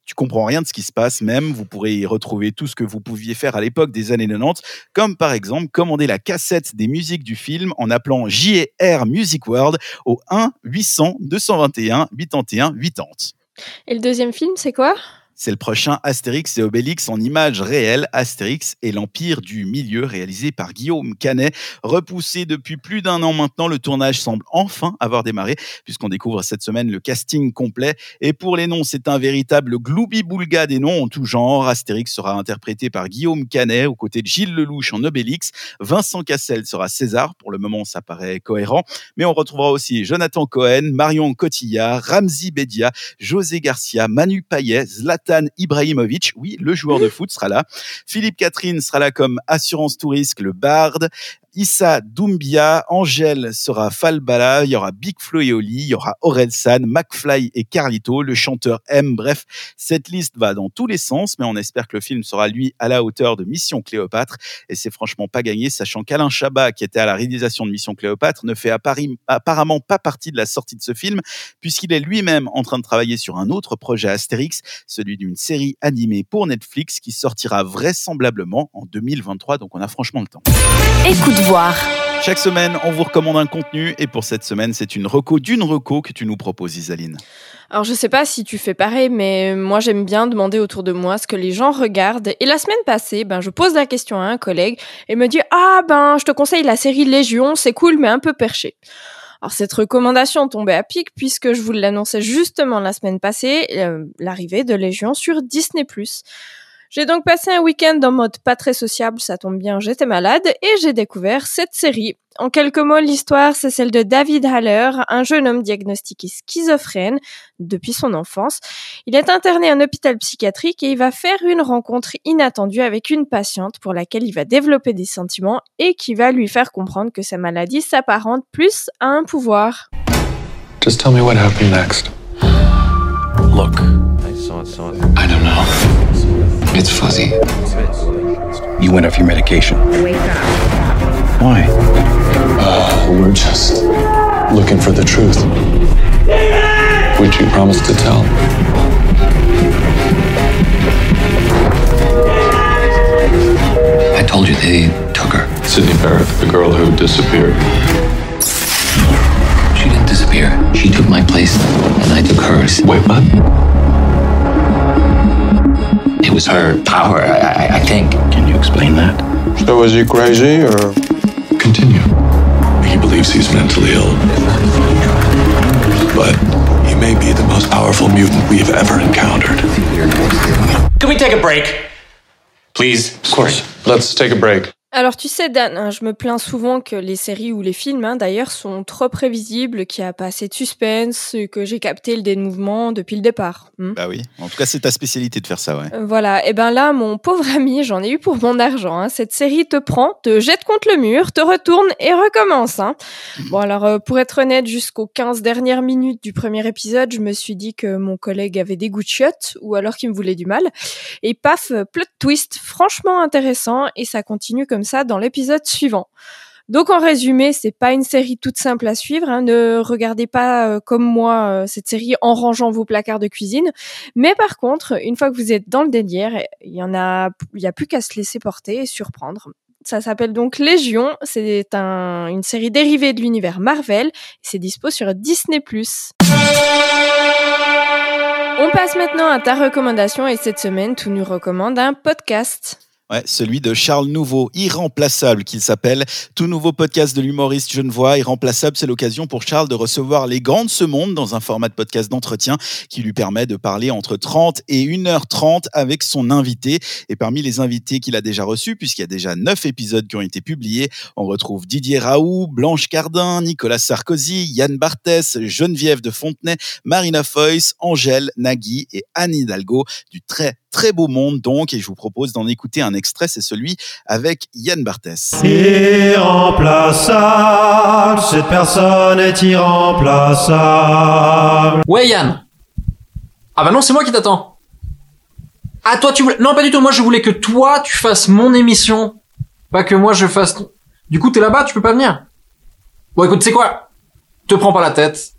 tu 0.05 0.15
comprends 0.15 0.45
rien 0.45 0.61
de 0.61 0.67
ce 0.67 0.73
qui 0.73 0.81
se 0.81 0.91
passe 0.91 1.21
même. 1.21 1.53
Vous 1.53 1.65
pourrez 1.65 1.95
y 1.95 2.05
retrouver 2.05 2.51
tout 2.51 2.67
ce 2.67 2.75
que 2.75 2.83
vous 2.83 2.99
pouviez 2.99 3.33
faire 3.33 3.55
à 3.55 3.61
l'époque 3.61 3.91
des 3.91 4.11
années 4.11 4.27
90, 4.27 4.61
comme 4.93 5.15
par 5.15 5.33
exemple 5.33 5.67
commander 5.69 6.07
la 6.07 6.19
cassette 6.19 6.75
des 6.75 6.87
musiques 6.87 7.23
du 7.23 7.35
film 7.35 7.73
en 7.77 7.89
appelant 7.89 8.27
JR 8.27 9.05
Music 9.05 9.47
World 9.47 9.77
au 10.05 10.19
1 10.29 10.51
800 10.63 11.17
221 11.19 12.09
81 12.17 12.73
80. 12.73 13.05
Et 13.87 13.93
le 13.93 13.99
deuxième 13.99 14.33
film, 14.33 14.51
c'est 14.55 14.73
quoi? 14.73 14.95
C'est 15.35 15.51
le 15.51 15.57
prochain 15.57 15.99
Astérix 16.03 16.57
et 16.57 16.61
Obélix 16.61 17.09
en 17.09 17.19
images 17.19 17.61
réelles, 17.61 18.07
Astérix 18.13 18.75
et 18.81 18.91
l'Empire 18.91 19.41
du 19.41 19.65
Milieu, 19.65 20.05
réalisé 20.05 20.51
par 20.51 20.73
Guillaume 20.73 21.15
Canet. 21.15 21.55
Repoussé 21.81 22.45
depuis 22.45 22.77
plus 22.77 23.01
d'un 23.01 23.23
an 23.23 23.33
maintenant, 23.33 23.67
le 23.67 23.79
tournage 23.79 24.21
semble 24.21 24.45
enfin 24.51 24.95
avoir 24.99 25.23
démarré, 25.23 25.55
puisqu'on 25.85 26.09
découvre 26.09 26.43
cette 26.43 26.61
semaine 26.61 26.91
le 26.91 26.99
casting 26.99 27.51
complet. 27.51 27.95
Et 28.21 28.33
pour 28.33 28.57
les 28.57 28.67
noms, 28.67 28.83
c'est 28.83 29.07
un 29.07 29.17
véritable 29.17 29.77
gloubi-boulga 29.77 30.67
des 30.67 30.79
noms 30.79 31.03
en 31.03 31.07
tout 31.07 31.25
genre. 31.25 31.67
Astérix 31.67 32.13
sera 32.13 32.33
interprété 32.33 32.91
par 32.91 33.09
Guillaume 33.09 33.47
Canet, 33.47 33.87
aux 33.87 33.95
côtés 33.95 34.21
de 34.21 34.27
Gilles 34.27 34.53
Lelouch 34.53 34.93
en 34.93 35.03
Obélix. 35.03 35.51
Vincent 35.79 36.21
Cassel 36.21 36.65
sera 36.65 36.89
César. 36.89 37.33
Pour 37.35 37.51
le 37.51 37.57
moment, 37.57 37.85
ça 37.85 38.01
paraît 38.01 38.39
cohérent. 38.39 38.83
Mais 39.17 39.25
on 39.25 39.33
retrouvera 39.33 39.71
aussi 39.71 40.05
Jonathan 40.05 40.45
Cohen, 40.45 40.91
Marion 40.93 41.33
Cotillard, 41.33 42.03
Ramzi 42.03 42.51
Bedia, 42.51 42.91
José 43.17 43.61
Garcia, 43.61 44.07
Manu 44.07 44.43
Payet, 44.43 44.85
Zlatan 44.85 45.22
Ibrahimovic, 45.57 46.33
oui, 46.35 46.57
le 46.59 46.75
joueur 46.75 46.99
de 46.99 47.09
foot 47.09 47.31
sera 47.31 47.49
là. 47.49 47.65
Philippe 48.05 48.37
Catherine 48.37 48.81
sera 48.81 48.99
là 48.99 49.11
comme 49.11 49.39
assurance 49.47 49.97
touriste, 49.97 50.39
le 50.39 50.53
barde. 50.53 51.09
Issa 51.55 52.01
Doumbia, 52.01 52.83
Angèle 52.89 53.53
sera 53.53 53.91
Falbala, 53.91 54.65
il 54.65 54.71
y 54.71 54.75
aura 54.75 54.91
Big 54.91 55.15
Flo 55.19 55.39
et 55.39 55.53
Oli, 55.53 55.83
il 55.83 55.87
y 55.87 55.93
aura 55.93 56.15
San, 56.49 56.83
McFly 56.83 57.51
et 57.53 57.63
Carlito, 57.63 58.23
le 58.23 58.33
chanteur 58.33 58.79
M. 58.87 59.15
Bref, 59.15 59.45
cette 59.77 60.09
liste 60.09 60.35
va 60.35 60.55
dans 60.55 60.69
tous 60.69 60.87
les 60.87 60.97
sens, 60.97 61.37
mais 61.37 61.45
on 61.45 61.55
espère 61.55 61.87
que 61.87 61.95
le 61.95 62.01
film 62.01 62.23
sera 62.23 62.47
lui 62.47 62.73
à 62.79 62.87
la 62.87 63.03
hauteur 63.03 63.37
de 63.37 63.43
Mission 63.43 63.83
Cléopâtre. 63.83 64.37
Et 64.67 64.73
c'est 64.73 64.91
franchement 64.91 65.27
pas 65.27 65.43
gagné, 65.43 65.69
sachant 65.69 66.01
qu'Alain 66.01 66.29
Chabat, 66.29 66.71
qui 66.71 66.83
était 66.83 66.99
à 66.99 67.05
la 67.05 67.13
réalisation 67.13 67.67
de 67.67 67.71
Mission 67.71 67.93
Cléopâtre, 67.93 68.47
ne 68.47 68.55
fait 68.55 68.71
apparemment 68.71 69.79
pas 69.79 69.99
partie 69.99 70.31
de 70.31 70.37
la 70.37 70.47
sortie 70.47 70.75
de 70.75 70.81
ce 70.81 70.95
film, 70.95 71.21
puisqu'il 71.61 71.93
est 71.93 71.99
lui-même 71.99 72.49
en 72.53 72.63
train 72.63 72.79
de 72.79 72.83
travailler 72.83 73.17
sur 73.17 73.37
un 73.37 73.51
autre 73.51 73.75
projet 73.75 74.09
Astérix, 74.09 74.61
celui 74.87 75.17
d'une 75.17 75.35
série 75.35 75.75
animée 75.81 76.23
pour 76.23 76.47
Netflix 76.47 76.99
qui 76.99 77.11
sortira 77.11 77.61
vraisemblablement 77.61 78.71
en 78.73 78.85
2023. 78.85 79.59
Donc 79.59 79.75
on 79.75 79.81
a 79.81 79.87
franchement 79.87 80.21
le 80.21 80.27
temps. 80.27 80.41
Chaque 82.21 82.37
semaine, 82.37 82.77
on 82.85 82.91
vous 82.91 83.03
recommande 83.03 83.35
un 83.35 83.45
contenu 83.45 83.93
et 83.97 84.07
pour 84.07 84.23
cette 84.23 84.45
semaine, 84.45 84.73
c'est 84.73 84.95
une 84.95 85.05
reco 85.07 85.39
d'une 85.39 85.61
reco 85.61 86.01
que 86.01 86.13
tu 86.13 86.25
nous 86.25 86.37
proposes, 86.37 86.77
Isaline. 86.77 87.17
Alors 87.69 87.83
je 87.83 87.93
sais 87.93 88.07
pas 88.07 88.23
si 88.23 88.45
tu 88.45 88.57
fais 88.57 88.73
pareil, 88.73 89.09
mais 89.09 89.53
moi 89.53 89.81
j'aime 89.81 90.05
bien 90.05 90.27
demander 90.27 90.59
autour 90.59 90.83
de 90.83 90.93
moi 90.93 91.17
ce 91.17 91.27
que 91.27 91.35
les 91.35 91.51
gens 91.51 91.71
regardent. 91.71 92.33
Et 92.39 92.45
la 92.45 92.57
semaine 92.57 92.77
passée, 92.85 93.25
ben 93.25 93.41
je 93.41 93.49
pose 93.49 93.73
la 93.73 93.85
question 93.85 94.21
à 94.21 94.25
un 94.25 94.37
collègue 94.37 94.79
et 95.09 95.17
me 95.17 95.27
dit 95.27 95.41
ah 95.51 95.81
ben 95.87 96.17
je 96.17 96.23
te 96.23 96.31
conseille 96.31 96.63
la 96.63 96.77
série 96.77 97.03
Légion, 97.03 97.55
c'est 97.55 97.73
cool 97.73 97.97
mais 97.97 98.07
un 98.07 98.19
peu 98.19 98.31
perché. 98.31 98.77
Alors 99.41 99.51
cette 99.51 99.73
recommandation 99.73 100.47
tombait 100.47 100.75
à 100.75 100.83
pic 100.83 101.09
puisque 101.15 101.51
je 101.51 101.61
vous 101.61 101.73
l'annonçais 101.73 102.21
justement 102.21 102.79
la 102.79 102.93
semaine 102.93 103.19
passée, 103.19 103.67
euh, 103.75 104.05
l'arrivée 104.17 104.63
de 104.63 104.75
Légion 104.75 105.13
sur 105.13 105.41
Disney+. 105.41 105.85
J'ai 106.95 107.07
donc 107.07 107.25
passé 107.25 107.49
un 107.49 107.59
week-end 107.59 107.99
en 108.03 108.11
mode 108.11 108.37
pas 108.43 108.55
très 108.55 108.73
sociable, 108.73 109.19
ça 109.19 109.39
tombe 109.39 109.57
bien, 109.57 109.79
j'étais 109.79 110.05
malade, 110.05 110.43
et 110.61 110.75
j'ai 110.79 110.93
découvert 110.93 111.47
cette 111.47 111.73
série. 111.73 112.17
En 112.37 112.51
quelques 112.51 112.77
mots, 112.77 112.99
l'histoire, 112.99 113.55
c'est 113.55 113.71
celle 113.71 113.89
de 113.89 114.03
David 114.03 114.45
Haller, 114.45 114.91
un 115.07 115.23
jeune 115.23 115.47
homme 115.47 115.63
diagnostiqué 115.63 116.27
schizophrène 116.27 117.17
depuis 117.57 117.93
son 117.93 118.13
enfance. 118.13 118.59
Il 119.07 119.15
est 119.15 119.31
interné 119.31 119.71
en 119.71 119.81
hôpital 119.81 120.19
psychiatrique 120.19 120.83
et 120.83 120.91
il 120.91 120.97
va 120.99 121.09
faire 121.09 121.39
une 121.41 121.61
rencontre 121.61 122.11
inattendue 122.25 122.81
avec 122.81 123.09
une 123.09 123.25
patiente 123.25 123.79
pour 123.79 123.95
laquelle 123.95 124.23
il 124.23 124.31
va 124.31 124.45
développer 124.45 124.93
des 124.93 125.05
sentiments 125.05 125.61
et 125.79 125.95
qui 125.95 126.13
va 126.13 126.31
lui 126.31 126.47
faire 126.47 126.71
comprendre 126.71 127.11
que 127.11 127.23
sa 127.23 127.39
maladie 127.39 127.81
s'apparente 127.81 128.43
plus 128.51 128.91
à 128.99 129.07
un 129.07 129.23
pouvoir. 129.23 129.89
Just 130.83 131.01
tell 131.01 131.11
me 131.11 131.21
what 131.21 131.37
happened 131.37 131.71
next. 131.71 132.11
Look. 133.51 133.79
I 135.15 135.27
don't 135.27 135.43
know. 135.43 136.02
It's 136.75 136.89
fuzzy. 136.89 137.27
You 138.83 138.91
went 138.91 139.05
off 139.05 139.17
your 139.17 139.27
medication. 139.27 139.77
Wake 140.03 140.15
up. 140.15 141.41
Why? 141.41 141.65
Uh, 142.59 143.07
we're 143.11 143.31
just 143.31 143.83
looking 144.53 144.79
for 144.79 144.91
the 144.91 145.03
truth. 145.03 145.37
Which 147.19 147.39
you 147.39 147.45
promised 147.51 147.85
to 147.85 147.93
tell. 147.93 148.23
I 154.15 154.23
told 154.27 154.47
you 154.47 154.55
they 154.55 154.87
took 155.13 155.31
her. 155.33 155.63
Sydney 155.65 155.93
Barrett, 156.01 156.27
the 156.39 156.47
girl 156.51 156.71
who 156.71 156.95
disappeared. 156.95 157.53
She 159.77 159.89
didn't 159.89 160.07
disappear. 160.07 160.49
She 160.73 160.89
took 160.89 161.07
my 161.07 161.23
place, 161.23 161.55
and 161.55 162.13
I 162.13 162.21
took 162.23 162.43
hers. 162.43 162.81
Wait, 162.81 163.07
what? 163.07 163.72
It 166.33 166.41
was 166.41 166.47
her 166.47 166.83
power, 166.83 167.21
I, 167.21 167.77
I 167.77 167.79
think. 167.81 168.13
Can 168.33 168.47
you 168.47 168.57
explain 168.57 168.95
that? 168.95 169.13
So 169.67 169.83
is 169.83 169.93
he 169.93 170.03
crazy 170.03 170.63
or? 170.63 170.91
Continue. 171.61 172.01
He 172.89 172.97
believes 172.97 173.31
he's 173.31 173.53
mentally 173.53 173.91
ill. 173.91 174.17
But 176.17 176.33
he 176.89 176.95
may 176.95 177.13
be 177.13 177.33
the 177.33 177.45
most 177.47 177.69
powerful 177.69 178.09
mutant 178.09 178.49
we've 178.49 178.71
ever 178.71 178.99
encountered. 178.99 179.59
Can 180.99 181.07
we 181.07 181.17
take 181.17 181.33
a 181.33 181.39
break? 181.39 181.85
Please? 182.73 183.15
Of 183.17 183.29
course. 183.29 183.85
Let's 183.85 184.15
take 184.15 184.31
a 184.31 184.35
break. 184.35 184.73
Alors 184.95 185.17
tu 185.17 185.27
sais 185.27 185.49
Dan, 185.49 185.75
hein, 185.75 185.89
je 185.89 186.05
me 186.05 186.13
plains 186.13 186.37
souvent 186.37 186.79
que 186.79 186.95
les 186.95 187.15
séries 187.15 187.51
ou 187.51 187.63
les 187.63 187.73
films 187.73 188.05
hein, 188.05 188.15
d'ailleurs 188.15 188.51
sont 188.51 188.83
trop 188.83 189.09
prévisibles, 189.09 189.87
qu'il 189.87 190.03
n'y 190.03 190.07
a 190.07 190.13
pas 190.13 190.25
assez 190.25 190.47
de 190.47 190.53
suspense, 190.53 191.35
que 191.51 191.65
j'ai 191.65 191.79
capté 191.79 192.15
le 192.15 192.21
dénouement 192.21 192.91
depuis 192.91 193.15
le 193.15 193.23
départ. 193.23 193.71
Hmm. 193.79 193.93
bah 193.93 194.07
oui, 194.07 194.21
en 194.37 194.47
tout 194.47 194.55
cas 194.55 194.67
c'est 194.67 194.81
ta 194.81 194.91
spécialité 194.91 195.39
de 195.39 195.47
faire 195.47 195.57
ça, 195.57 195.79
ouais. 195.79 195.91
Euh, 195.95 196.05
voilà, 196.05 196.45
et 196.45 196.53
ben 196.53 196.69
là 196.69 196.93
mon 196.93 197.17
pauvre 197.17 197.43
ami, 197.55 197.83
j'en 197.83 198.03
ai 198.03 198.11
eu 198.11 198.19
pour 198.19 198.37
mon 198.37 198.59
argent. 198.59 198.99
Hein. 198.99 199.09
Cette 199.09 199.33
série 199.33 199.65
te 199.65 199.77
prend, 199.77 200.13
te 200.21 200.39
jette 200.39 200.63
contre 200.63 200.87
le 200.87 200.97
mur, 200.97 201.31
te 201.31 201.41
retourne 201.41 201.87
et 201.99 202.13
recommence. 202.13 202.77
Hein. 202.77 202.95
Bon 203.49 203.57
alors 203.57 203.85
euh, 203.85 203.97
pour 203.97 204.19
être 204.19 204.41
honnête, 204.41 204.67
jusqu'aux 204.67 205.07
15 205.07 205.41
dernières 205.41 205.81
minutes 205.81 206.21
du 206.21 206.33
premier 206.33 206.67
épisode, 206.67 207.11
je 207.11 207.19
me 207.19 207.33
suis 207.33 207.55
dit 207.55 207.73
que 207.73 207.97
mon 207.97 208.15
collègue 208.15 208.59
avait 208.59 208.75
des 208.75 208.91
goûts 208.91 209.01
de 209.01 209.07
chiottes 209.07 209.57
ou 209.61 209.73
alors 209.73 209.95
qu'il 209.95 210.09
me 210.11 210.13
voulait 210.13 210.35
du 210.35 210.45
mal. 210.45 210.69
Et 211.23 211.33
paf, 211.33 211.71
plot 211.91 212.03
twist, 212.19 212.59
franchement 212.63 213.23
intéressant 213.23 213.87
et 213.95 214.05
ça 214.05 214.21
continue 214.21 214.67
comme 214.67 214.82
ça 214.83 215.03
dans 215.03 215.17
l'épisode 215.17 215.65
suivant. 215.65 216.07
Donc 216.69 216.89
en 216.89 216.99
résumé, 216.99 217.51
c'est 217.51 217.75
pas 217.77 217.91
une 217.91 218.03
série 218.03 218.37
toute 218.37 218.57
simple 218.57 218.87
à 218.87 218.95
suivre. 218.95 219.27
Hein. 219.27 219.41
Ne 219.41 219.79
regardez 219.79 220.27
pas 220.27 220.69
euh, 220.69 220.79
comme 220.79 221.03
moi 221.03 221.49
euh, 221.49 221.67
cette 221.67 221.89
série 221.89 222.15
en 222.21 222.33
rangeant 222.33 222.71
vos 222.71 222.85
placards 222.85 223.19
de 223.19 223.27
cuisine. 223.27 223.69
Mais 224.15 224.33
par 224.35 224.55
contre, 224.57 224.93
une 225.03 225.17
fois 225.17 225.29
que 225.29 225.35
vous 225.35 225.51
êtes 225.51 225.67
dans 225.67 225.83
le 225.83 225.89
délire, 225.89 226.31
il 226.61 226.73
y 226.73 226.81
en 226.81 226.93
a, 226.93 227.31
il 227.53 227.61
y 227.61 227.67
a 227.67 227.73
plus 227.73 227.85
qu'à 227.85 227.99
se 227.99 228.15
laisser 228.15 228.39
porter 228.39 228.77
et 228.77 228.85
surprendre. 228.85 229.51
Ça 229.85 229.99
s'appelle 229.99 230.31
donc 230.31 230.57
Légion. 230.57 231.17
C'est 231.23 231.75
un, 231.75 232.27
une 232.27 232.43
série 232.43 232.71
dérivée 232.71 233.11
de 233.11 233.19
l'univers 233.19 233.59
Marvel. 233.59 234.11
C'est 234.41 234.57
dispo 234.57 234.89
sur 234.89 235.13
Disney+. 235.13 235.61
On 238.59 238.69
passe 238.71 238.95
maintenant 238.95 239.27
à 239.27 239.39
ta 239.39 239.55
recommandation 239.55 240.25
et 240.27 240.37
cette 240.37 240.59
semaine, 240.59 240.95
tu 240.95 241.09
nous 241.09 241.25
recommandes 241.25 241.77
un 241.77 241.93
podcast 241.93 242.79
celui 243.25 243.61
de 243.61 243.73
Charles 243.73 244.07
Nouveau, 244.07 244.49
irremplaçable 244.53 245.43
qu'il 245.43 245.61
s'appelle. 245.61 246.05
Tout 246.35 246.47
nouveau 246.47 246.71
podcast 246.71 247.15
de 247.15 247.21
l'humoriste 247.21 247.71
Genevois. 247.71 248.17
Irremplaçable, 248.17 248.77
c'est 248.77 248.87
l'occasion 248.87 249.27
pour 249.27 249.43
Charles 249.43 249.67
de 249.67 249.75
recevoir 249.75 250.27
les 250.27 250.41
grands 250.41 250.65
de 250.65 250.69
ce 250.69 250.83
monde 250.83 251.13
dans 251.13 251.35
un 251.35 251.39
format 251.39 251.69
de 251.69 251.73
podcast 251.73 252.09
d'entretien 252.09 252.57
qui 252.89 253.01
lui 253.01 253.13
permet 253.13 253.45
de 253.45 253.55
parler 253.55 253.91
entre 253.91 254.17
30 254.17 254.61
et 254.67 254.85
1h30 254.85 255.65
avec 255.73 256.03
son 256.03 256.31
invité. 256.31 256.79
Et 257.09 257.15
parmi 257.15 257.41
les 257.41 257.59
invités 257.59 257.99
qu'il 257.99 258.15
a 258.15 258.21
déjà 258.21 258.43
reçus, 258.43 258.75
puisqu'il 258.75 259.01
y 259.01 259.05
a 259.05 259.07
déjà 259.07 259.35
9 259.35 259.65
épisodes 259.65 260.07
qui 260.07 260.15
ont 260.15 260.21
été 260.21 260.41
publiés, 260.41 260.89
on 261.15 261.25
retrouve 261.25 261.67
Didier 261.67 261.99
Raoult, 261.99 262.47
Blanche 262.47 262.87
Cardin, 262.87 263.41
Nicolas 263.41 263.79
Sarkozy, 263.79 264.45
Yann 264.53 264.77
Barthès, 264.77 265.39
Geneviève 265.41 266.01
de 266.01 266.11
Fontenay, 266.11 266.57
Marina 266.85 267.23
Foyce, 267.23 267.75
Angèle 267.79 268.31
Nagui 268.37 268.87
et 268.93 269.03
Anne 269.15 269.35
Hidalgo 269.35 269.85
du 270.11 270.21
très 270.21 270.57
très 270.73 270.91
beau 270.91 271.07
monde 271.07 271.39
donc, 271.39 271.73
et 271.73 271.79
je 271.79 271.85
vous 271.85 271.95
propose 271.95 272.33
d'en 272.33 272.45
écouter 272.47 272.81
un 272.81 272.93
extrait, 272.93 273.29
c'est 273.29 273.39
celui 273.39 273.77
avec 274.05 274.49
Yann 274.53 274.83
Barthès. 274.83 275.35
Irremplaçable, 275.43 278.19
cette 278.21 278.47
personne 278.47 279.21
est 279.21 279.41
irremplaçable. 279.43 281.83
Ouais, 281.87 282.09
Yann. 282.09 282.43
Ah 283.55 283.63
bah 283.63 283.71
non, 283.71 283.79
c'est 283.81 283.93
moi 283.93 284.03
qui 284.03 284.11
t'attends. 284.11 284.57
Ah, 285.85 285.97
toi, 285.97 286.11
tu 286.11 286.23
voulais... 286.23 286.37
Non, 286.39 286.55
pas 286.55 286.63
du 286.63 286.71
tout. 286.71 286.81
Moi, 286.81 286.91
je 286.91 287.01
voulais 287.01 287.21
que 287.21 287.29
toi, 287.29 287.81
tu 287.81 287.97
fasses 287.97 288.27
mon 288.27 288.53
émission. 288.53 289.15
Pas 289.69 289.83
que 289.83 289.95
moi, 289.95 290.13
je 290.13 290.27
fasse... 290.27 290.55
Du 291.09 291.19
coup, 291.19 291.29
t'es 291.29 291.41
là-bas, 291.41 291.65
tu 291.65 291.73
peux 291.73 291.81
pas 291.81 291.91
venir. 291.91 292.25
Bon, 293.15 293.25
écoute, 293.25 293.43
c'est 293.43 293.51
quoi? 293.51 293.89
Te 294.47 294.55
prends 294.55 294.73
pas 294.73 294.81
la 294.81 294.91
tête. 294.91 295.33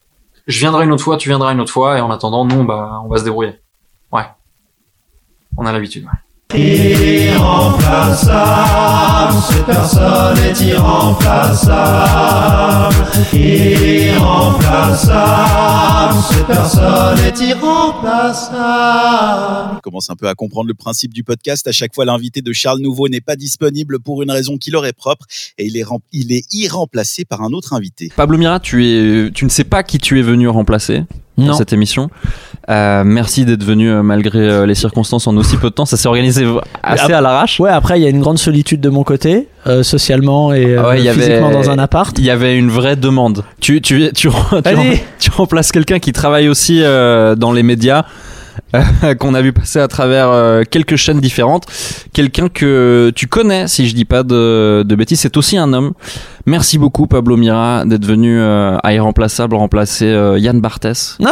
Je 0.47 0.59
viendrai 0.59 0.85
une 0.85 0.93
autre 0.93 1.03
fois, 1.03 1.17
tu 1.17 1.31
viendras 1.31 1.53
une 1.53 1.61
autre 1.61 1.73
fois, 1.73 1.97
et 1.97 2.03
en 2.03 2.11
attendant, 2.11 2.45
nous, 2.45 2.65
bah, 2.65 3.01
on 3.05 3.09
va 3.09 3.17
se 3.17 3.25
débrouiller. 3.25 3.59
On 5.57 5.67
a 5.67 5.73
l'habitude, 5.73 6.05
ouais. 6.05 6.11
Irremplaçable, 6.57 9.35
cette 9.49 9.67
personne 9.67 10.39
est 10.39 10.61
irremplaçable. 10.61 12.95
Irremplaçable, 13.33 16.15
cette 16.31 16.47
personne 16.47 17.19
est 17.19 17.41
irremplaçable. 17.41 19.77
On 19.77 19.81
commence 19.81 20.11
un 20.11 20.17
peu 20.17 20.29
à 20.29 20.35
comprendre 20.35 20.69
le 20.69 20.75
principe 20.75 21.13
du 21.15 21.25
podcast. 21.25 21.67
À 21.67 21.73
chaque 21.73 21.95
fois, 21.95 22.05
l'invité 22.05 22.41
de 22.43 22.53
Charles 22.53 22.81
Nouveau 22.81 23.09
n'est 23.09 23.21
pas 23.21 23.37
disponible 23.37 23.99
pour 24.01 24.23
une 24.23 24.31
raison 24.31 24.57
qui 24.59 24.71
leur 24.71 24.87
est 24.87 24.93
propre, 24.93 25.27
et 25.59 25.67
il 25.67 25.77
est, 25.77 25.83
rem- 25.83 26.01
il 26.13 26.33
est 26.33 26.45
irremplacé 26.55 27.25
par 27.25 27.43
un 27.43 27.53
autre 27.53 27.73
invité. 27.73 28.13
Pablo 28.15 28.39
Mira, 28.39 28.61
tu, 28.61 28.87
es, 28.87 29.31
tu 29.33 29.45
ne 29.45 29.51
sais 29.51 29.65
pas 29.65 29.83
qui 29.83 29.99
tu 29.99 30.19
es 30.19 30.23
venu 30.23 30.49
remplacer? 30.49 31.05
Dans 31.39 31.45
Non. 31.47 31.53
cette 31.55 31.73
émission. 31.73 32.11
Euh, 32.71 33.03
merci 33.05 33.45
d'être 33.45 33.63
venu 33.65 33.91
euh, 33.91 34.03
malgré 34.03 34.39
euh, 34.39 34.67
les 34.67 34.75
circonstances 34.75 35.27
en 35.27 35.37
aussi 35.37 35.57
peu 35.57 35.69
de 35.69 35.75
temps. 35.75 35.85
Ça 35.85 35.97
s'est 35.97 36.09
organisé 36.09 36.47
assez 36.83 37.13
à 37.13 37.21
l'arrache. 37.21 37.61
Ouais, 37.61 37.71
après, 37.71 37.99
il 37.99 38.03
y 38.03 38.07
a 38.07 38.09
une 38.09 38.21
grande 38.21 38.39
solitude 38.39 38.81
de 38.81 38.89
mon 38.89 39.03
côté, 39.05 39.49
euh, 39.67 39.83
socialement 39.83 40.53
et 40.55 40.65
euh, 40.75 40.81
Ah 40.83 40.89
ouais, 40.91 41.09
avait- 41.09 41.13
physiquement 41.21 41.51
dans 41.51 41.71
un 41.71 41.79
appart. 41.79 42.17
Il 42.19 42.25
y 42.25 42.31
avait 42.31 42.57
une 42.57 42.71
vraie 42.71 42.97
demande. 42.97 43.45
Tu, 43.61 43.83
tu, 43.83 43.99
tu, 43.99 44.11
tu, 44.15 44.29
Vas-y. 44.29 45.01
tu 45.19 45.31
remplaces 45.31 45.73
quelqu'un 45.73 45.99
qui 45.99 46.13
travaille 46.13 46.49
aussi 46.49 46.81
euh, 46.83 47.35
dans 47.35 47.53
les 47.53 47.63
médias. 47.63 48.05
qu'on 49.19 49.35
a 49.35 49.43
vu 49.43 49.53
passer 49.53 49.79
à 49.79 49.89
travers 49.89 50.31
euh, 50.31 50.63
quelques 50.69 50.97
chaînes 50.97 51.21
différentes. 51.21 51.65
Quelqu'un 52.13 52.49
que 52.49 53.13
tu 53.15 53.27
connais, 53.27 53.69
si 53.69 53.89
je 53.89 53.95
dis 53.95 54.05
pas 54.05 54.23
de, 54.23 54.83
de 54.87 54.95
bêtises, 54.95 55.21
c'est 55.21 55.37
aussi 55.37 55.57
un 55.57 55.73
homme. 55.73 55.93
Merci 56.47 56.79
beaucoup 56.79 57.07
Pablo 57.07 57.37
Mira 57.37 57.85
d'être 57.87 58.05
venu 58.05 58.39
euh, 58.41 58.77
à 58.83 58.93
Irremplaçable 58.93 59.57
remplacer 59.57 60.07
euh, 60.07 60.39
Yann 60.39 60.61
Barthès. 60.61 61.19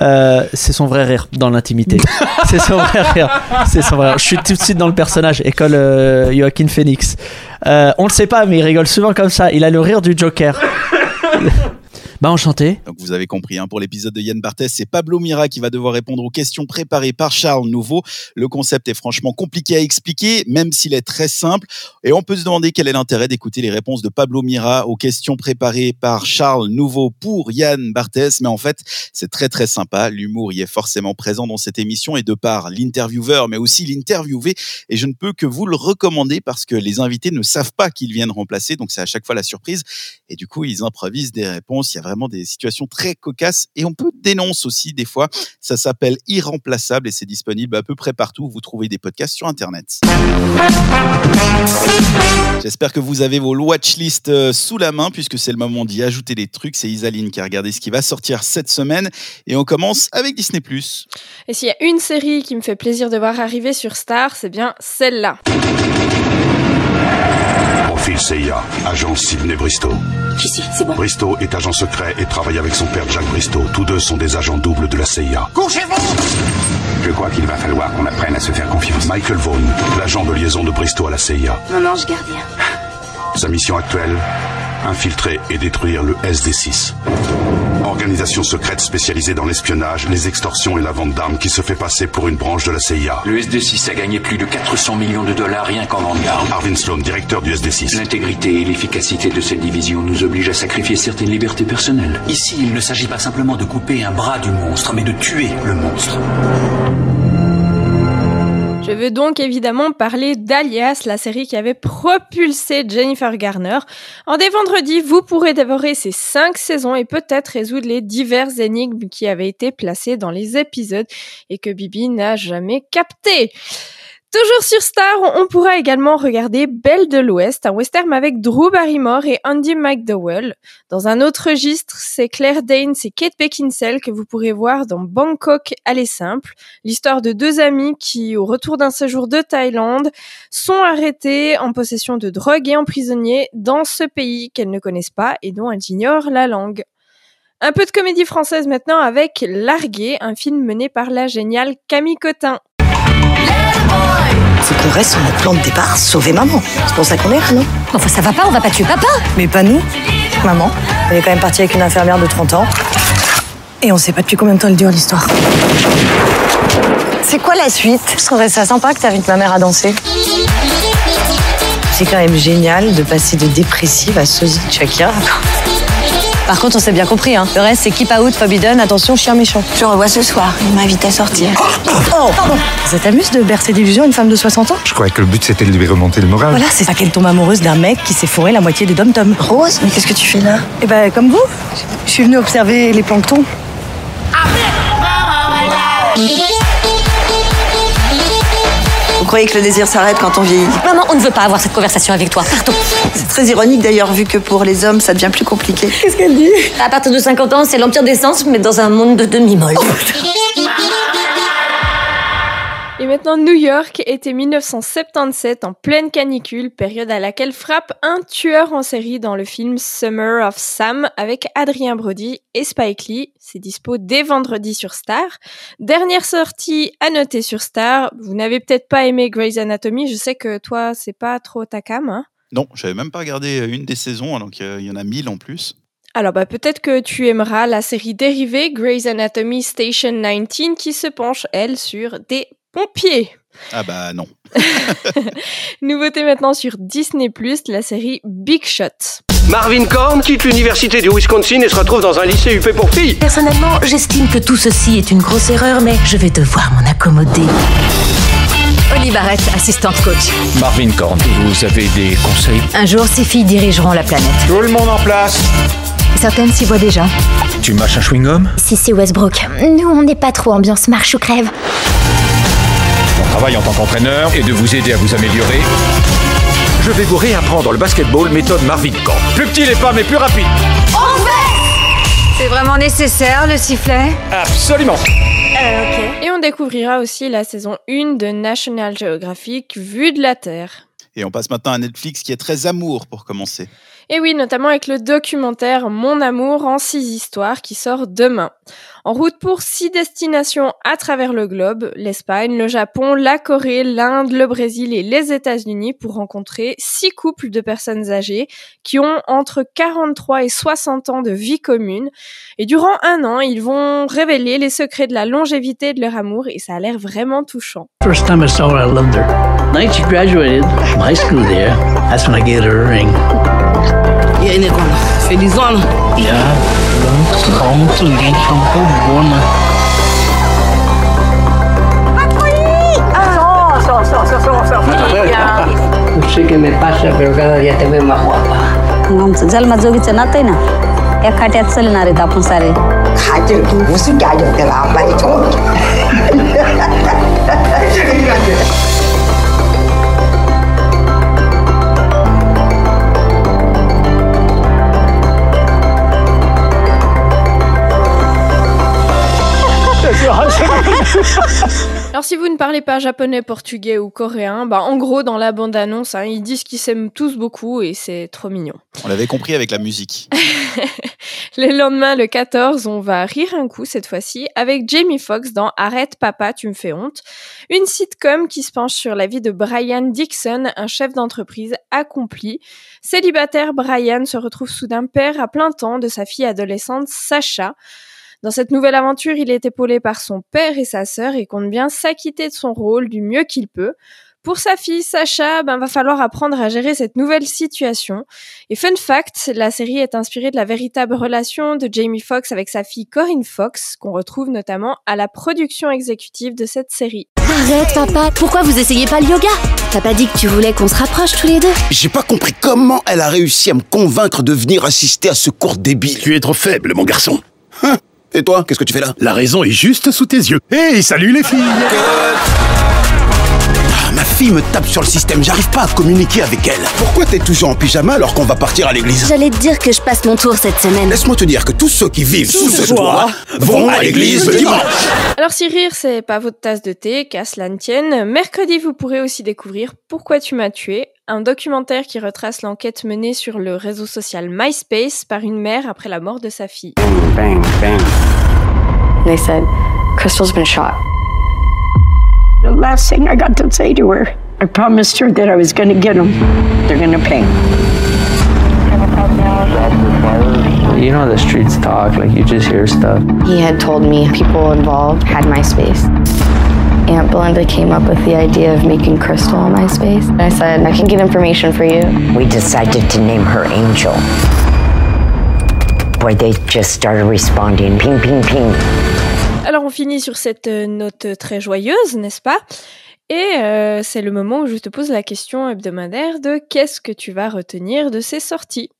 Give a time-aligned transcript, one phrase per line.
[0.00, 1.96] Euh, c'est son vrai rire dans l'intimité.
[2.48, 3.28] c'est son vrai rire.
[3.66, 4.18] C'est son vrai rire.
[4.18, 7.16] Je suis tout de suite dans le personnage, école euh, Joaquin Phoenix.
[7.66, 9.50] Euh, on le sait pas, mais il rigole souvent comme ça.
[9.50, 10.60] Il a le rire du Joker.
[12.20, 12.80] Bah enchanté.
[12.84, 15.70] Donc vous avez compris, hein, pour l'épisode de Yann Barthès, c'est Pablo Mira qui va
[15.70, 18.02] devoir répondre aux questions préparées par Charles Nouveau.
[18.34, 21.68] Le concept est franchement compliqué à expliquer, même s'il est très simple.
[22.02, 24.96] Et on peut se demander quel est l'intérêt d'écouter les réponses de Pablo Mira aux
[24.96, 28.40] questions préparées par Charles Nouveau pour Yann Barthès.
[28.40, 28.80] Mais en fait,
[29.12, 30.10] c'est très très sympa.
[30.10, 34.56] L'humour y est forcément présent dans cette émission et de par l'intervieweur, mais aussi l'interviewé.
[34.88, 37.90] Et je ne peux que vous le recommander parce que les invités ne savent pas
[37.90, 38.74] qu'ils viennent remplacer.
[38.74, 39.84] Donc c'est à chaque fois la surprise.
[40.28, 41.94] Et du coup, ils improvisent des réponses.
[41.94, 45.28] Il y a vraiment des situations très cocasses et on peut dénoncer aussi des fois.
[45.60, 49.34] Ça s'appelle Irremplaçable et c'est disponible à peu près partout où vous trouvez des podcasts
[49.34, 50.00] sur Internet.
[52.62, 56.02] J'espère que vous avez vos watchlists euh, sous la main puisque c'est le moment d'y
[56.02, 56.76] ajouter des trucs.
[56.76, 59.10] C'est Isaline qui a regardé ce qui va sortir cette semaine
[59.46, 60.60] et on commence avec Disney+.
[61.48, 64.34] Et s'il y a une série qui me fait plaisir de voir arriver sur Star,
[64.36, 65.38] c'est bien celle-là.
[67.98, 69.92] Profil CIA, agent Sidney Bristow.
[70.38, 70.94] Ici, c'est bon.
[70.94, 73.64] Bristow est agent secret et travaille avec son père Jack Bristow.
[73.74, 75.48] Tous deux sont des agents doubles de la CIA.
[75.52, 75.96] Couchez-vous
[77.02, 79.06] Je crois qu'il va falloir qu'on apprenne à se faire confiance.
[79.06, 79.64] Michael Vaughn,
[79.98, 81.58] l'agent de liaison de Bristow à la CIA.
[81.72, 82.36] Mon ange gardien.
[83.34, 84.16] Sa mission actuelle
[84.86, 86.92] Infiltrer et détruire le SD6.
[87.98, 92.06] Organisation secrète spécialisée dans l'espionnage, les extorsions et la vente d'armes qui se fait passer
[92.06, 93.22] pour une branche de la CIA.
[93.26, 96.46] Le SD6 a gagné plus de 400 millions de dollars rien qu'en vente d'armes.
[96.52, 97.96] Arvin Sloan, directeur du SD6.
[97.96, 102.20] L'intégrité et l'efficacité de cette division nous obligent à sacrifier certaines libertés personnelles.
[102.28, 105.48] Ici, il ne s'agit pas simplement de couper un bras du monstre, mais de tuer
[105.64, 106.20] le monstre.
[108.88, 113.80] Je veux donc évidemment parler d'Alias, la série qui avait propulsé Jennifer Garner.
[114.26, 119.10] En des vendredis, vous pourrez dévorer ces cinq saisons et peut-être résoudre les diverses énigmes
[119.10, 121.06] qui avaient été placées dans les épisodes
[121.50, 123.52] et que Bibi n'a jamais captées.
[124.30, 129.24] Toujours sur Star, on pourra également regarder Belle de l'Ouest, un western avec Drew Barrymore
[129.24, 130.54] et Andy McDowell.
[130.90, 134.98] Dans un autre registre, c'est Claire Danes et Kate Beckinsale que vous pourrez voir dans
[134.98, 136.52] Bangkok Aller Simple,
[136.84, 140.10] l'histoire de deux amis qui, au retour d'un séjour de Thaïlande,
[140.50, 145.38] sont arrêtés en possession de drogue et emprisonnés dans ce pays qu'elles ne connaissent pas
[145.40, 146.84] et dont elles ignorent la langue.
[147.62, 152.16] Un peu de comédie française maintenant avec Largué, un film mené par la géniale Camille
[152.16, 152.60] Cotin.
[154.68, 156.60] Faut qu'on reste sur notre plan de départ, sauver maman.
[156.86, 157.64] C'est pour ça qu'on est là, non?
[157.94, 159.06] Enfin, ça va pas, on va pas tuer papa
[159.38, 159.80] Mais pas nous.
[160.44, 160.70] Maman,
[161.10, 162.66] elle est quand même partie avec une infirmière de 30 ans.
[163.80, 165.26] Et on sait pas depuis combien de temps elle dure l'histoire.
[167.22, 168.16] C'est quoi la suite?
[168.18, 169.94] Je trouverais ça sympa que t'invites ma mère à danser.
[171.92, 175.12] C'est quand même génial de passer de dépressive à sosie de Shakira.
[176.48, 177.46] Par contre, on s'est bien compris, hein.
[177.54, 179.62] Le reste, c'est keep out, forbidden, attention, chien méchant.
[179.78, 181.50] Je revois ce soir, il m'invite à sortir.
[181.58, 182.54] Oh, pardon.
[182.86, 184.76] Ça t'amuse de bercer d'illusions une femme de 60 ans?
[184.82, 186.48] Je croyais que le but c'était de lui remonter le moral.
[186.48, 189.36] Voilà, c'est ça qu'elle tombe amoureuse d'un mec qui s'est fourré la moitié des dom-tom.
[189.38, 190.56] Rose, mais qu'est-ce que tu fais là?
[190.80, 191.42] Eh ben, comme vous,
[192.06, 193.44] je suis venue observer les planctons.
[199.28, 201.74] Croyez que le désir s'arrête quand on vieillit Maman, on ne veut pas avoir cette
[201.74, 202.42] conversation avec toi.
[202.50, 202.72] Pardon.
[203.14, 205.88] C'est très ironique d'ailleurs, vu que pour les hommes, ça devient plus compliqué.
[206.00, 206.50] Qu'est-ce qu'elle dit?
[206.82, 209.76] À partir de 50 ans, c'est l'empire des sens, mais dans un monde de demi-molle.
[213.00, 218.72] Et maintenant, New York était 1977 en pleine canicule, période à laquelle frappe un tueur
[218.72, 223.32] en série dans le film Summer of Sam avec Adrien Brody et Spike Lee.
[223.38, 225.38] C'est dispo dès vendredi sur Star.
[225.78, 228.12] Dernière sortie à noter sur Star.
[228.18, 230.10] Vous n'avez peut-être pas aimé Grey's Anatomy.
[230.10, 233.64] Je sais que toi, c'est pas trop ta cam, hein Non, j'avais même pas regardé
[233.64, 235.76] une des saisons, donc euh, il y en a mille en plus.
[236.14, 241.06] Alors bah peut-être que tu aimeras la série dérivée Grey's Anatomy Station 19 qui se
[241.06, 243.30] penche elle sur des pompiers.
[243.72, 244.26] Ah bah non.
[245.82, 247.28] Nouveauté maintenant sur Disney+,
[247.66, 249.22] la série Big Shot.
[249.48, 253.14] Marvin Korn quitte l'université du Wisconsin et se retrouve dans un lycée UP pour filles.
[253.14, 257.42] Personnellement, j'estime que tout ceci est une grosse erreur, mais je vais devoir m'en accommoder.
[258.96, 260.30] Oli Barrett, assistante coach.
[260.60, 262.62] Marvin Korn, vous avez des conseils?
[262.74, 264.30] Un jour, ces filles dirigeront la planète.
[264.46, 265.40] Tout le monde en place.
[266.16, 267.06] Certaines s'y voient déjà.
[267.60, 268.48] Tu mâches un chewing-gum?
[268.56, 271.50] Si c'est Westbrook, nous on n'est pas trop ambiance marche ou crève.
[273.18, 275.60] Mon travail en tant qu'entraîneur est de vous aider à vous améliorer.
[276.82, 279.18] Je vais vous réapprendre le basketball méthode Marvin Korn.
[279.34, 280.46] Plus petit les pas, mais plus rapide.
[282.38, 284.96] C'est vraiment nécessaire, le sifflet Absolument.
[286.22, 290.87] Et on découvrira aussi la saison 1 de National Geographic Vue de la Terre.
[291.18, 293.68] Et on passe maintenant à Netflix qui est très amour pour commencer.
[294.08, 298.50] Et oui, notamment avec le documentaire Mon amour en six histoires qui sort demain.
[299.04, 304.32] En route pour six destinations à travers le globe, l'Espagne, le Japon, la Corée, l'Inde,
[304.32, 308.46] le Brésil et les États-Unis pour rencontrer six couples de personnes âgées
[308.82, 312.10] qui ont entre 43 et 60 ans de vie commune.
[312.58, 316.46] Et durant un an, ils vont révéler les secrets de la longévité de leur amour
[316.48, 317.88] et ça a l'air vraiment touchant.
[318.04, 319.26] First time I saw her, I loved her.
[319.72, 321.75] Night she graduated from high school there,
[322.09, 323.09] that's when I gave her a ring.
[324.41, 324.95] E aí, Negona?
[325.27, 325.79] Felizona?
[326.17, 326.55] Yeah,
[327.57, 329.39] pronto, ninguém chamou bona.
[336.15, 338.57] No sé qué me pasa, pero cada día te veo más guapa.
[339.23, 342.69] आमचं जन्मजोगीचं नातं आहे ना या खाट्यात चलणार आहेत आपण सारे
[343.17, 345.01] खाते तू मुसू क्या जो तेरा आपला
[362.10, 365.52] Alors si vous ne parlez pas japonais, portugais ou coréen, bah en gros dans la
[365.52, 368.74] bande-annonce, hein, ils disent qu'ils s'aiment tous beaucoup et c'est trop mignon.
[369.04, 370.28] On l'avait compris avec la musique.
[371.56, 375.72] Le lendemain, le 14, on va rire un coup cette fois-ci avec Jamie Foxx dans
[375.76, 377.22] Arrête papa, tu me fais honte.
[377.70, 382.60] Une sitcom qui se penche sur la vie de Brian Dixon, un chef d'entreprise accompli.
[383.00, 387.74] Célibataire, Brian se retrouve soudain père à plein temps de sa fille adolescente Sacha.
[388.44, 391.70] Dans cette nouvelle aventure, il est épaulé par son père et sa sœur et compte
[391.70, 393.94] bien s'acquitter de son rôle du mieux qu'il peut.
[394.44, 398.24] Pour sa fille Sacha, ben va falloir apprendre à gérer cette nouvelle situation.
[398.70, 402.68] Et fun fact, la série est inspirée de la véritable relation de Jamie Foxx avec
[402.68, 407.26] sa fille Corinne Fox, qu'on retrouve notamment à la production exécutive de cette série.
[407.38, 409.48] Arrête papa, pourquoi vous essayez pas le yoga?
[409.90, 411.74] T'as pas dit que tu voulais qu'on se rapproche tous les deux?
[411.90, 415.50] J'ai pas compris comment elle a réussi à me convaincre de venir assister à ce
[415.50, 416.20] cours débile.
[416.20, 417.42] Tu es trop faible, mon garçon.
[417.82, 417.98] Hein?
[418.34, 419.14] Et toi, qu'est-ce que tu fais là?
[419.18, 420.58] La raison est juste sous tes yeux.
[420.70, 421.58] Hey, salut les filles
[424.06, 426.80] Ah, Ma fille me tape sur le système, j'arrive pas à communiquer avec elle.
[426.98, 429.26] Pourquoi t'es toujours en pyjama alors qu'on va partir à l'église?
[429.28, 431.08] J'allais te dire que je passe mon tour cette semaine.
[431.08, 434.56] Laisse-moi te dire que tous ceux qui vivent sous ce toit vont à l'église le
[434.56, 434.82] dimanche.
[435.38, 438.92] Alors si rire c'est pas votre tasse de thé, qu'à cela ne tienne, mercredi vous
[438.92, 443.76] pourrez aussi découvrir Pourquoi tu m'as tué, un documentaire qui retrace l'enquête menée sur le
[443.76, 446.94] réseau social MySpace par une mère après la mort de sa fille.
[447.36, 448.00] Bang, bang.
[449.26, 449.62] They said,
[450.16, 450.94] Crystal's been shot.
[452.62, 455.72] The last thing I got to say to her, I promised her that I was
[455.72, 456.32] going to get them.
[456.88, 457.44] They're going to pay.
[460.98, 463.22] You know the streets talk, like you just hear stuff.
[463.46, 466.08] He had told me people involved had MySpace.
[467.08, 470.28] Aunt Belinda came up with the idea of making Crystal on MySpace.
[470.28, 472.02] And I said, I can get information for you.
[472.36, 474.12] We decided to name her Angel.
[476.20, 477.98] Boy, they just started responding.
[477.98, 478.74] Ping, ping, ping.
[479.64, 482.58] Alors on finit sur cette euh, note très joyeuse, n'est-ce pas?
[483.30, 487.12] Et euh, c'est le moment où je te pose la question hebdomadaire de qu'est-ce que
[487.12, 488.90] tu vas retenir de ces sorties?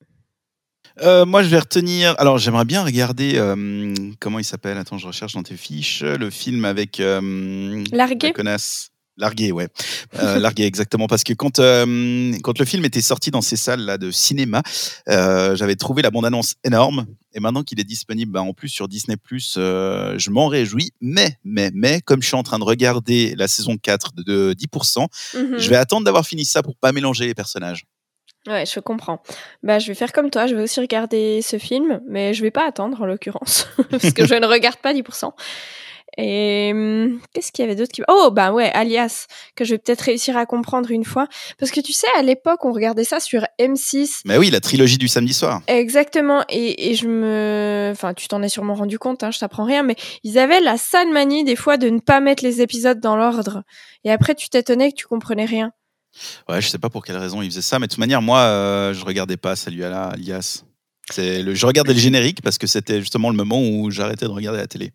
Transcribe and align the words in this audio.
Euh, 1.02 1.24
moi, 1.24 1.42
je 1.42 1.48
vais 1.48 1.58
retenir. 1.58 2.14
Alors, 2.18 2.38
j'aimerais 2.38 2.64
bien 2.64 2.82
regarder. 2.84 3.32
euh, 3.36 3.94
comment 4.20 4.38
il 4.38 4.44
s'appelle? 4.44 4.76
Attends, 4.78 4.98
je 4.98 5.06
recherche 5.06 5.34
dans 5.34 5.42
tes 5.42 5.56
fiches. 5.56 6.02
Le 6.02 6.30
film 6.30 6.64
avec. 6.64 7.00
euh, 7.00 7.84
Largué 7.92 8.28
la 8.28 8.32
connasse. 8.32 8.90
Largué, 9.16 9.50
ouais. 9.50 9.66
Euh, 10.20 10.38
largué, 10.38 10.64
exactement. 10.64 11.06
Parce 11.08 11.24
que 11.24 11.32
quand, 11.32 11.58
euh, 11.58 12.32
quand 12.42 12.58
le 12.58 12.64
film 12.64 12.84
était 12.84 13.00
sorti 13.00 13.30
dans 13.32 13.40
ces 13.40 13.56
salles 13.56 13.80
là, 13.80 13.98
de 13.98 14.10
cinéma, 14.12 14.62
euh, 15.08 15.56
j'avais 15.56 15.74
trouvé 15.74 16.02
la 16.02 16.10
bande-annonce 16.10 16.54
énorme. 16.64 17.06
Et 17.34 17.40
maintenant 17.40 17.62
qu'il 17.64 17.78
est 17.80 17.84
disponible 17.84 18.30
bah, 18.32 18.42
en 18.42 18.52
plus 18.52 18.68
sur 18.68 18.86
Disney, 18.88 19.16
euh, 19.56 20.14
je 20.18 20.30
m'en 20.30 20.46
réjouis. 20.46 20.92
Mais, 21.00 21.36
mais, 21.44 21.70
mais, 21.74 22.00
comme 22.00 22.22
je 22.22 22.28
suis 22.28 22.36
en 22.36 22.42
train 22.44 22.58
de 22.60 22.64
regarder 22.64 23.34
la 23.36 23.48
saison 23.48 23.76
4 23.76 24.12
de, 24.14 24.22
de 24.22 24.54
10%, 24.54 25.06
Mhm. 25.34 25.58
je 25.58 25.68
vais 25.68 25.76
attendre 25.76 26.04
d'avoir 26.04 26.24
fini 26.26 26.44
ça 26.44 26.62
pour 26.62 26.76
pas 26.76 26.92
mélanger 26.92 27.26
les 27.26 27.34
personnages. 27.34 27.84
Ouais, 28.46 28.64
je 28.66 28.80
comprends. 28.80 29.20
Bah, 29.62 29.78
je 29.78 29.88
vais 29.88 29.94
faire 29.94 30.12
comme 30.12 30.30
toi, 30.30 30.46
je 30.46 30.54
vais 30.54 30.62
aussi 30.62 30.80
regarder 30.80 31.42
ce 31.42 31.58
film, 31.58 32.00
mais 32.06 32.34
je 32.34 32.42
vais 32.42 32.50
pas 32.50 32.66
attendre 32.66 33.02
en 33.02 33.06
l'occurrence, 33.06 33.66
parce 33.90 34.12
que 34.12 34.26
je 34.26 34.34
ne 34.34 34.46
regarde 34.46 34.78
pas 34.78 34.94
10%. 34.94 35.32
Et 36.20 36.70
hum, 36.72 37.20
qu'est-ce 37.32 37.52
qu'il 37.52 37.62
y 37.64 37.68
avait 37.68 37.76
d'autre 37.76 37.92
qui... 37.92 38.02
Oh, 38.08 38.30
bah 38.32 38.50
ouais, 38.50 38.72
Alias, 38.74 39.26
que 39.54 39.64
je 39.64 39.74
vais 39.74 39.78
peut-être 39.78 40.00
réussir 40.00 40.36
à 40.36 40.46
comprendre 40.46 40.90
une 40.90 41.04
fois. 41.04 41.28
Parce 41.58 41.70
que 41.70 41.80
tu 41.80 41.92
sais, 41.92 42.08
à 42.16 42.22
l'époque, 42.22 42.64
on 42.64 42.72
regardait 42.72 43.04
ça 43.04 43.20
sur 43.20 43.44
M6. 43.60 44.22
Mais 44.24 44.36
oui, 44.36 44.50
la 44.50 44.60
trilogie 44.60 44.98
du 44.98 45.06
samedi 45.06 45.32
soir. 45.32 45.60
Exactement, 45.68 46.42
et, 46.48 46.90
et 46.90 46.94
je 46.94 47.06
me... 47.06 47.90
Enfin, 47.92 48.14
tu 48.14 48.26
t'en 48.26 48.42
es 48.42 48.48
sûrement 48.48 48.74
rendu 48.74 48.98
compte, 48.98 49.22
hein, 49.22 49.30
je 49.30 49.38
t'apprends 49.38 49.64
rien, 49.64 49.84
mais 49.84 49.94
ils 50.24 50.38
avaient 50.38 50.60
la 50.60 50.76
sale 50.76 51.10
manie 51.12 51.44
des 51.44 51.56
fois 51.56 51.76
de 51.76 51.88
ne 51.88 52.00
pas 52.00 52.18
mettre 52.18 52.42
les 52.42 52.62
épisodes 52.62 52.98
dans 52.98 53.16
l'ordre. 53.16 53.62
Et 54.02 54.10
après, 54.10 54.34
tu 54.34 54.48
t'étonnais 54.48 54.90
que 54.90 54.96
tu 54.96 55.06
comprenais 55.06 55.44
rien. 55.44 55.72
Ouais, 56.48 56.60
je 56.60 56.68
sais 56.68 56.78
pas 56.78 56.90
pour 56.90 57.04
quelle 57.04 57.16
raison 57.16 57.42
ils 57.42 57.50
faisaient 57.50 57.62
ça, 57.62 57.78
mais 57.78 57.86
de 57.86 57.92
toute 57.92 57.98
manière, 57.98 58.22
moi, 58.22 58.40
euh, 58.40 58.94
je 58.94 59.04
regardais 59.04 59.36
pas 59.36 59.56
Salut 59.56 59.84
à 59.84 59.90
la 59.90 60.04
Alias. 60.08 60.64
Le, 61.16 61.54
je 61.54 61.66
regardais 61.66 61.94
le 61.94 61.98
générique 61.98 62.42
parce 62.42 62.58
que 62.58 62.66
c'était 62.66 63.00
justement 63.00 63.30
le 63.30 63.36
moment 63.36 63.62
où 63.62 63.90
j'arrêtais 63.90 64.26
de 64.26 64.30
regarder 64.30 64.58
la 64.58 64.66
télé. 64.66 64.92